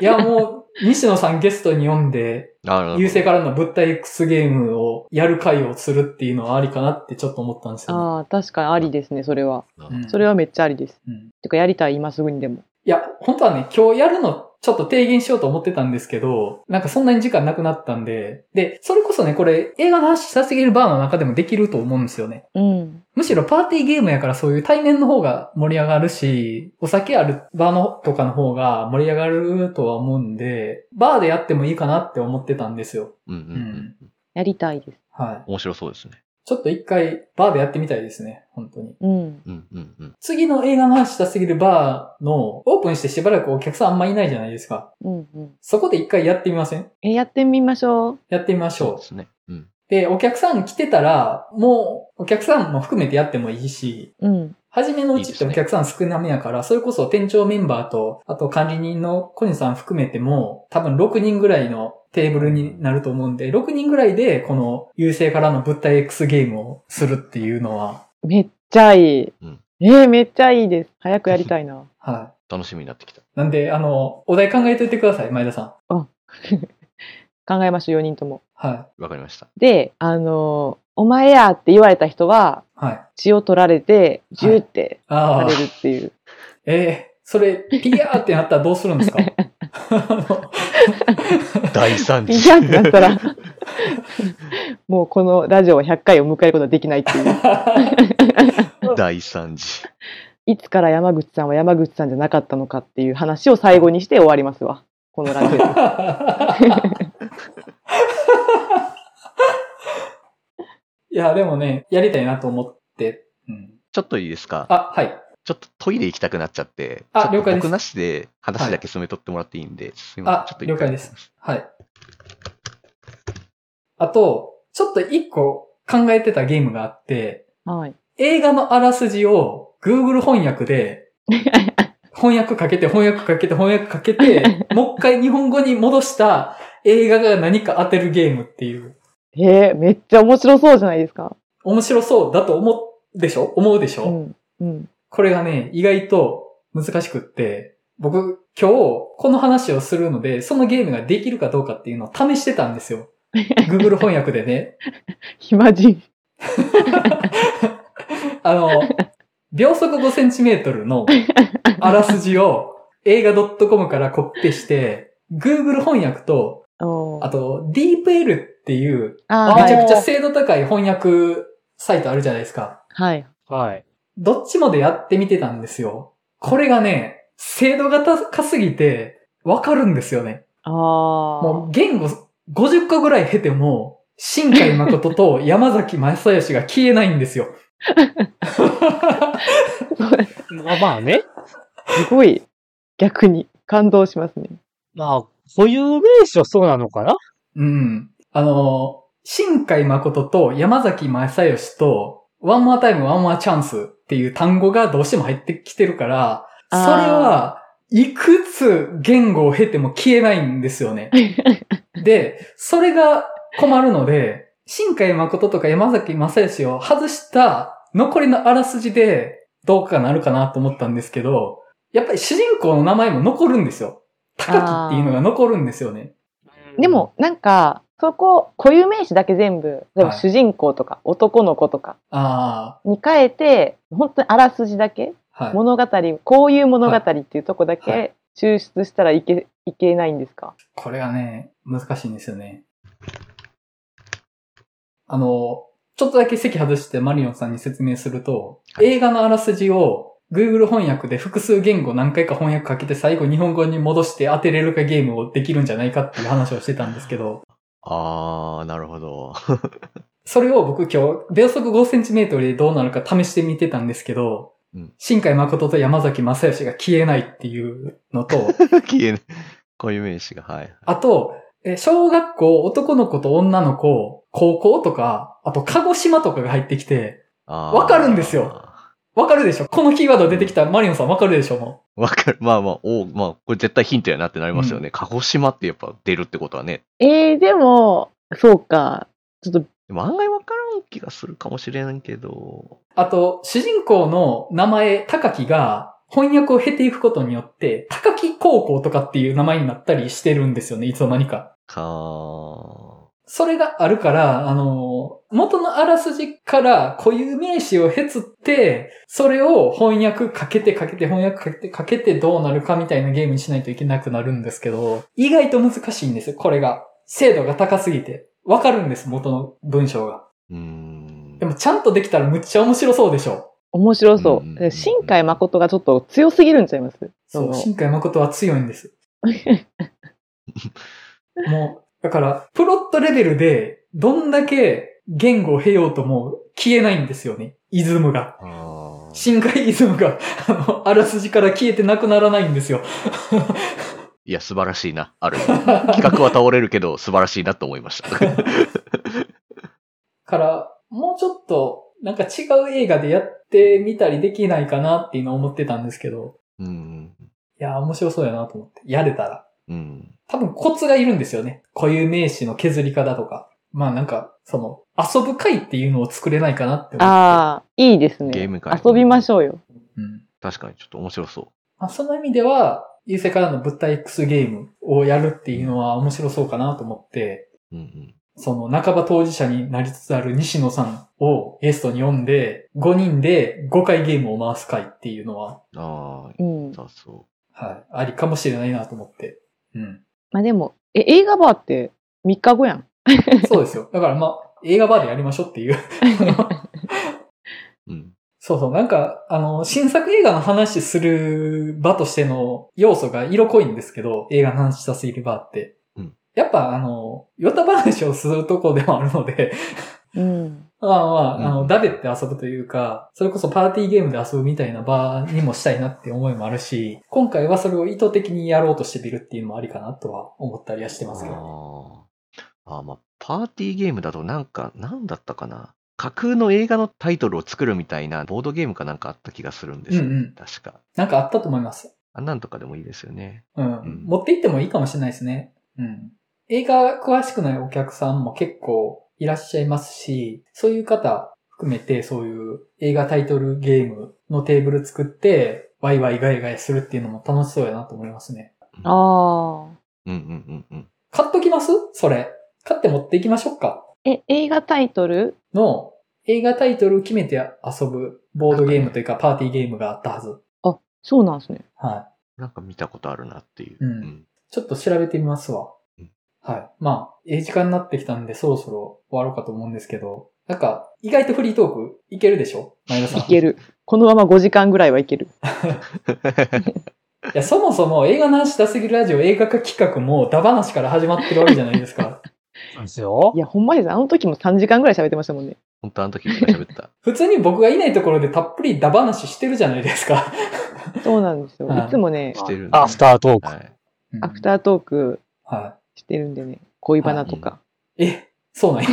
[0.00, 7.92] いやもう、西野さんゲストに呼んで、あ優勢からの物体 X ゲームをやる会をするっていうのはありかなってちょっと思ったんですう。
[7.92, 8.04] よ、ね。
[8.04, 9.64] ああ、確かにありですね、それは。
[9.78, 11.00] うんそれはめっちゃありです。
[11.06, 12.62] うんてか、やりたい、今すぐにでも。
[12.84, 22.44] いや、本当はね、今日やるのちょっと提言しようと思ってたんですけど、なんかそんなに時間なくなったんで、で、それこそね、これ映画の話したすぎるバーの中でもできると思うんですよね。
[22.54, 23.02] うん。
[23.14, 33.14] むしろパーティーゲームやからそういう対面の方が盛り上がるし、お酒あるバーのとかの方が盛り上がるとは思うんで、バーでやってもいいかなって思ってたんですよ。
[33.28, 34.10] うんうんうん。
[34.34, 34.98] やりたいです。
[35.10, 35.50] はい。
[35.50, 36.22] 面白そうですね。
[36.44, 38.96] ちょっと一回バーでやってみたいですね、本当に。
[39.00, 39.10] うん。
[39.10, 40.14] うんうんうん。
[40.20, 44.92] 次の映画の話したすぎるバーのオープンしてしばらくお客さんあんまいないじゃないですか。
[45.02, 45.50] うんうん。
[45.60, 46.90] そこで一回やってみません？
[47.02, 48.18] え、やってみましょう。
[48.28, 49.04] やってみましょうそうで。
[49.04, 49.28] すね。
[49.48, 49.68] うん。
[49.88, 54.56] で、お客さん来てたら、もう、お客さんも含めてやってもいいし、うん。
[54.72, 69.32] 初めのうちってお客さん少なめやから、それこそ店長メンバーと、あと管理人の小西さん含めても、多分6人ぐらいのテーブルになると思うんで、6人ぐらいでこの優勢からの物体 X ゲームをするっていうのは、めっちゃいい。
[69.42, 70.90] うんえー、めっちゃいいです。
[71.00, 71.84] 早くやりたいな。
[71.98, 73.22] は楽しみになってきた。
[73.22, 73.24] い。
[73.34, 75.72] なんで、あの、お題考えといてください、前田さん。
[77.46, 78.42] 考えましょう、4人とも。
[78.54, 79.48] はわかりました。
[79.56, 82.84] で、あのーお前やって言われた人は、い。
[82.84, 83.00] はい。
[83.16, 86.12] 血を取られて、ジューってああされるっていう。
[86.66, 89.18] えー、それ、ピヤーってなったらどうするんですか？
[89.90, 90.39] あの
[91.80, 92.42] 大惨事。
[92.42, 93.18] ピヤってなったら、
[94.88, 98.94] もうこのラジオは100回を迎えることはできないっていう。
[98.96, 99.84] 大惨事。
[100.46, 104.84] いつから山口さんは山口さんじゃなかったのかっていう話を最後にして終わりますわ。
[105.12, 105.60] このラジオ。
[111.12, 113.26] いや、でもね、やりたいなと思って。
[113.48, 114.66] うん、ちょっといいですか？
[114.68, 115.20] あ、はい。
[115.44, 120.42] ちょっとトイレ行きたくなっちゃって、あ了解です僕なしで話だけ進めとってもらっていいんで、すいません。
[120.42, 121.32] あちょっと一回了解です。
[121.38, 121.68] はい。
[123.98, 127.94] あと、ちょっと一個考えてたゲームがあって、はい。
[128.18, 131.10] 映画のあらすじを Google 翻訳で、
[132.14, 138.96] 翻訳かけて翻訳かけて翻訳かけて、 もう一回日本語に戻した映画が何か当てるゲームっていう。
[139.36, 141.36] えー、めっちゃ面白そうじゃないですか。
[141.64, 142.82] 面白そうだと思
[143.14, 143.44] うでしょ？
[143.56, 144.36] 思うでしょ、うん。
[144.60, 144.88] うん。
[145.10, 148.74] これがね、意外と難しくって、僕今日
[149.18, 153.10] この話をするので、そのゲームができるかどうかっていうのを試してたんですよ。
[153.68, 154.76] Google 翻訳でね。
[155.38, 156.02] 暇人。
[158.42, 158.82] あの、
[159.52, 161.06] 秒速5センチメートルの
[161.80, 171.42] あらすじを映画 .com からコピペして、Google 翻訳と、あと DeepL っていうあめちゃくちゃはい精度高い翻訳
[171.76, 172.84] サイトあるじゃないですか。
[172.90, 173.26] はい。
[173.48, 173.84] はい。
[174.20, 176.12] どっちもでやってみてたんですよ。
[176.38, 180.44] これがね、精度が高すぎてわかるんですよね。
[180.62, 180.72] ああ。
[180.74, 182.06] もう言語
[182.52, 187.46] 50個ぐらい経ても、新海誠と 山崎正義が消えないんですよ。
[190.50, 191.22] まあまあね。
[191.86, 192.42] すごい、
[192.98, 194.50] 逆に感動しますね。
[194.92, 195.22] まあ、
[195.56, 197.16] 固有名詞はそうなのかな？
[197.56, 198.10] うん。
[198.32, 211.12] あの、新海誠と山崎まさよしと、 One more time, One more chance っていう単語がどうしても入ってきてるから、それは、いくつ言語を経ても消えないんですよね。
[212.02, 213.28] で、それが
[213.60, 221.60] 困るので、新海誠とか山崎まさよしを外した残りのあらすじでどうかなるかなと思ったんですけど、
[221.92, 224.02] やっぱり主人公の名前も残るんですよ。
[224.36, 226.14] 高木っていうのが残るんですよね。
[226.80, 230.18] でも、なんか、そこ、固有名詞だけ全部、例えばはい。
[230.18, 235.54] 主人公とか、男の子とかあに変えて、本当にあらすじだけ、あ、はい。
[235.54, 235.86] 物語、
[236.24, 240.54] こういう物語っていうとこだはけ抽出したらいけ、いけないんですか？
[240.74, 242.62] これがね、難しいんですよね。
[245.06, 245.66] あの、
[245.96, 248.86] ちょっとだけ席外してマリオンさんに説明すると、はい。
[248.86, 257.42] 映画のあらすじを Google 翻訳で複数言語何回か翻訳かけて最後日本語に戻して当てれるかゲームをできるんじゃないかっていう話をしてたんですけど、
[257.82, 259.34] あー、なるほど。
[260.24, 268.52] それを僕今日、秒速5センチメートルでどうなるか試してみてたんですけど、うん新海誠と山崎正義が消えないっていうのと、
[268.86, 269.20] 消えない。
[269.76, 270.72] こういう名詞が、はい。
[270.84, 271.34] あと、
[271.64, 278.69] え小学校、男の子と女の子、高校とか、あと鹿児島とかが入ってきて、わかるんですよ。
[279.20, 279.66] わかるでしょ？
[279.66, 281.58] このキーワード出てきたらマリオンさんわかるでしょ？
[281.58, 282.38] もわかる。
[282.40, 284.90] まあまあ、おまあ、これ絶対ヒントやなってなりますよね。
[284.90, 286.82] 鹿児島ってやっぱ出るってことはね。
[286.98, 289.08] えー、でも、そうか。
[289.42, 292.28] ちょっと、でも案外わからん気がするかもしれんけど。
[292.70, 292.76] う。
[292.94, 301.54] あと、主人公の名前、高木が、翻訳を経ていくことによって、高木高校とかっていう名前になったりしてるんですよね、いつの間にか。
[301.66, 316.84] かそれがあるから、あの、元のあらすじから固有名詞をへつって、それを翻訳かけてかけて翻訳かけてかけてどうなるかみたいなゲームにしないといけなくなるんですけど、意外と難しいんですよ、これが。
[317.06, 318.26] 精度が高すぎて。
[318.44, 320.24] わかるんです、元の文章が。
[320.50, 321.46] うーんで。
[321.46, 323.52] もちゃんとできたらむっちゃ面白そうでしょ。
[323.70, 324.70] 面白そう。
[324.72, 326.98] 新海誠がちょっと強すぎるんちゃいます？
[327.28, 328.92] そう、の新海誠は強いんです。
[331.46, 337.56] もう、だから、プロットレベルで、どんだけ言語を経ようとも消えないんですよね。
[337.70, 338.38] イズムが。
[339.12, 340.18] 深海イズムが、
[340.48, 342.80] あの、あらすじから消えてなくならないんですよ。
[344.24, 345.14] いや、素晴らしいな。
[345.18, 345.38] ある。
[345.38, 348.10] 企画は倒れるけど、素晴らしいなと思いました。
[350.24, 357.14] から、もうちょっと、なんか違う映画でやってみたりできないかなっていうのを思ってたんですけど、うん。
[357.60, 358.80] いや、面白そうやなと思って。
[358.84, 359.46] やれたら。
[359.70, 360.14] うん。
[360.26, 361.62] 多分コツがいるんですよね。
[361.74, 363.48] 固有名詞の削り方とか。
[363.72, 367.04] まあなんか、その、遊ぶ会っていうのを作れないかなって思って。
[367.04, 368.30] ああ、いいですね。
[368.32, 369.60] ゲーム会遊びましょうよ。
[369.96, 370.22] うん。
[370.40, 377.76] 確かにちょっと面白そまあ、その意味では、優勢からの物体 X ゲームをやるっていうのは面白そうかなと思って、う。
[377.76, 378.14] うんうん。
[378.36, 386.72] その半ば当事者になりつつある西野さんをゲストに呼んで、5人で5回ゲームを回す会っていうのは、ああ、うん。
[386.74, 389.38] そうそはい、ありかもしれないなと思って。
[389.74, 390.02] うん。
[390.32, 391.92] まあでも、え、映画バーって
[392.24, 392.86] 3日後やん。
[393.48, 393.88] そうですよ。
[393.92, 395.74] だからまあ、映画バーでやりましょうっていう。
[395.74, 395.76] う。
[397.92, 398.12] うん。
[398.38, 398.72] そうそう。
[398.72, 405.76] なんか、あの、新作映画の話する場としての要素が色濃いんですけど、映画の話したすぎる場って。
[405.96, 409.52] うんやっぱ、あの、ヨタ話をするとこでもあるので、
[410.14, 410.69] うん。
[410.80, 421.40] まあまあ、あの、うんダベって遊ぶというか、それこそパーティーゲームで遊ぶみたいな場にもしたいなって思いもあるし、今回はそれを意図的にやろうとしてみるっていうのもありかなとは思ったりはしてますけどね。
[422.66, 425.74] あーあー、まあ、パーティーゲームだとなんか、なんだったかな？
[425.96, 430.04] 架空の映画のタイトルを作るみたいなボードゲームかなんかあった気がするんですよ。
[430.04, 430.80] うんうん確か。
[430.96, 431.94] なんかあったと思います。
[432.14, 433.44] あんなんとかでもいいですよね。
[433.54, 433.66] うん。
[433.66, 435.52] ん持って行ってもいいかもしれないですね。
[435.76, 436.10] うん。
[436.48, 448.54] 映画詳しくないお客さんも結構いらっしゃいますし、そういう方含めてそういう映画タイトルゲームのテーブル作って、ワイワイガヤガヤするっていうのも楽しそうやなと思いますね。
[448.82, 449.64] ああ。
[449.64, 450.88] うんうんうんうん。
[451.10, 451.70] 買っときます？
[451.92, 452.32] それ。
[452.64, 453.86] 買って持っていきましょうか。
[454.04, 455.36] え、映画タイトル？
[455.52, 455.92] の
[456.24, 460.40] 映画タイトル決めて遊ぶボードゲームというかパーティーゲームがあったはず。
[460.62, 461.66] あ、そうなんですね。
[461.76, 462.40] はい。
[462.40, 463.76] なんか見たことあるなっていう。
[463.80, 466.10] うんちょっと調べてみますわうん。
[466.42, 466.70] はい。
[466.80, 472.76] まあ、ええ時間になってきたんで、そろそろ終わろうかと思うんですけど、なんか、意外とフリートークいけるでしょ？
[472.88, 473.20] 前田さん。
[473.20, 473.56] いける。
[473.84, 475.28] このまま5時間ぐらいはいける。
[477.34, 482.22] いや、そもそも映画の話したすぎるラジオ映画化企画もダ話から始まってるわけじゃないですか。
[482.74, 483.38] そうですよい。
[483.38, 483.90] や、ほんまです。
[483.90, 485.56] あの時も3時間ぐらい喋ってましたもんね。
[485.82, 486.90] 本当あの時から喋った。
[487.02, 490.32] 普通に僕がいないところでたっぷりダ話してるじゃないですか。
[491.04, 491.68] そうなんですよ。
[491.68, 493.46] はいいつもね、してるんでアフタートーク。
[493.46, 493.72] はい。
[494.14, 497.60] うんアフタートークはしてるんでね、恋バナとか。
[497.96, 498.04] い。
[498.06, 498.88] え、そうなんや。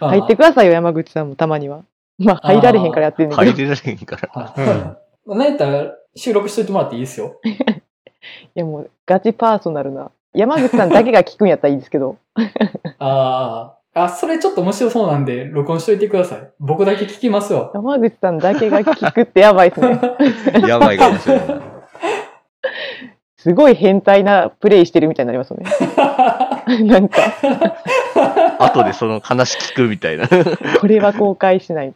[0.00, 1.84] 入ってくださいよ、山口さんもたまには。
[2.18, 3.50] まあ、入られへんからやってんねんけど。
[3.50, 4.28] い入れられへんから。
[4.32, 4.96] は
[5.26, 5.38] い。
[5.38, 7.40] なんやったら収録しといてもらっていいですよ。
[8.54, 10.10] や、もう、ガチパーソナルな。
[10.32, 12.16] 山口さんだけが聞くんやったらいいですけど。
[12.98, 14.04] ああ。
[14.04, 16.50] あ、それちょっと面白そうなんで、録音しといてください。
[16.58, 17.70] 僕だけ聞きますわ。
[17.74, 20.68] 山口さんだけが聞くってやばいですね。
[20.68, 21.46] やばいかもしれない。
[23.36, 25.66] すごい変態なプレイしてるみたいになりますよね。
[26.84, 27.20] なんか、
[28.58, 30.26] 後でその話聞くみたいな。
[30.80, 31.94] これは公開しない。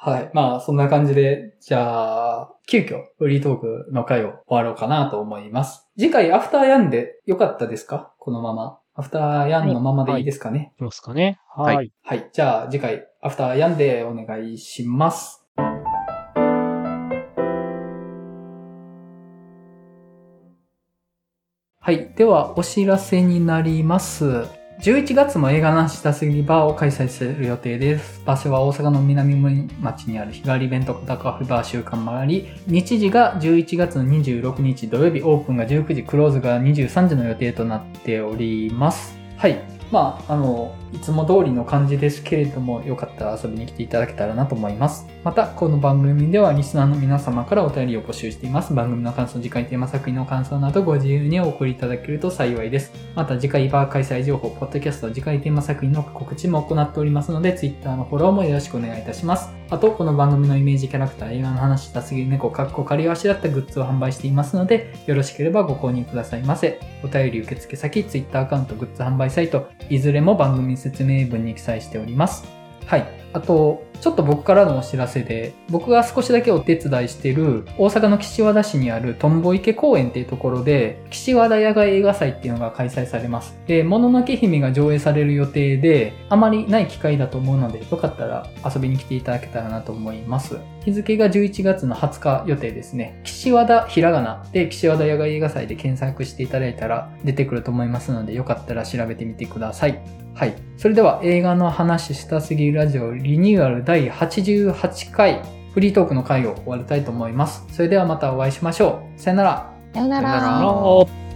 [0.00, 0.30] はい。
[0.32, 5.88] まあ、そんな感じで、じゃあ、急遽、フリートークの回を終わろうかなと思います。
[5.98, 8.12] 次回、アフターヤンでよかったですか？
[8.18, 8.78] このまま。
[8.94, 10.72] アフターヤンのままでいいですかね？
[10.76, 11.38] いきますかね。
[11.54, 11.62] は。
[11.64, 12.28] はいはい。
[12.32, 15.44] じゃあ、次回、アフターヤンでお願いします。
[21.88, 22.10] はい。
[22.16, 24.44] では、お知らせになります。
[24.82, 28.20] 11月も映画なししたすぎバーを開催する予定です。
[28.26, 39.18] 場所は大阪の南森町にある日帰りイベントダカフェバー週間もあり、日時が11月の26日土曜日、オープンが19時、クローズが23時の予定となっております。
[39.38, 39.58] はい。
[39.90, 45.06] まあ、あの、いつも通りの感じですけれども、よかったら遊びに来ていただけたらなと思います。
[45.22, 48.72] また、この番組ではリスナーの皆様からお便りを募集しています。
[48.74, 52.92] 番組の感想、次回テーマ作品の感想などご自由にお送りいただけると幸いです。
[53.14, 59.50] また、次回バー開催情報、ポッドキャスト、次回テーマ作品の告知も行っておりますので、Twitter のフォローもよろしくお願いいたします。
[59.70, 66.80] あと、この番組のイメージキャラクター、映画の話したすぎる猫、かっこ仮わしだったグッズを販売していますので、よろしければご購入くださいませ。
[67.04, 72.48] お便り受付先、Twitter アカウント、グッズ販売サイト、いずれも番組説明文に記載しております。
[72.86, 73.06] はい。
[73.38, 83.56] あと、ちょっと僕からのお知らせで、僕が少しだけお手伝いしてる大阪の岸和田市にあるトンボ池公園っていうところで、岸和田野外映画祭っていうのが開催されます。
[83.66, 90.58] で、もののけ姫が上映される予定で、あまりない機会だと思うので、よかったら遊びに来ていただけたらなと思います。
[90.84, 93.20] 日付が11月の20日予定ですね。
[93.22, 100.00] 岸和田ひらがなで岸和田野外映画祭で検索していただいたら出てくると思いますので、よかったら調べてみてください。
[100.38, 100.54] はい。
[100.76, 105.42] それでは映画の話したすぎラジオリニューアル第88回
[105.74, 107.62] フリートークの回を終わりたいと思います。
[107.70, 109.20] それではまたお会いしましょう。
[109.20, 109.74] さよなら。
[109.92, 111.27] さよなら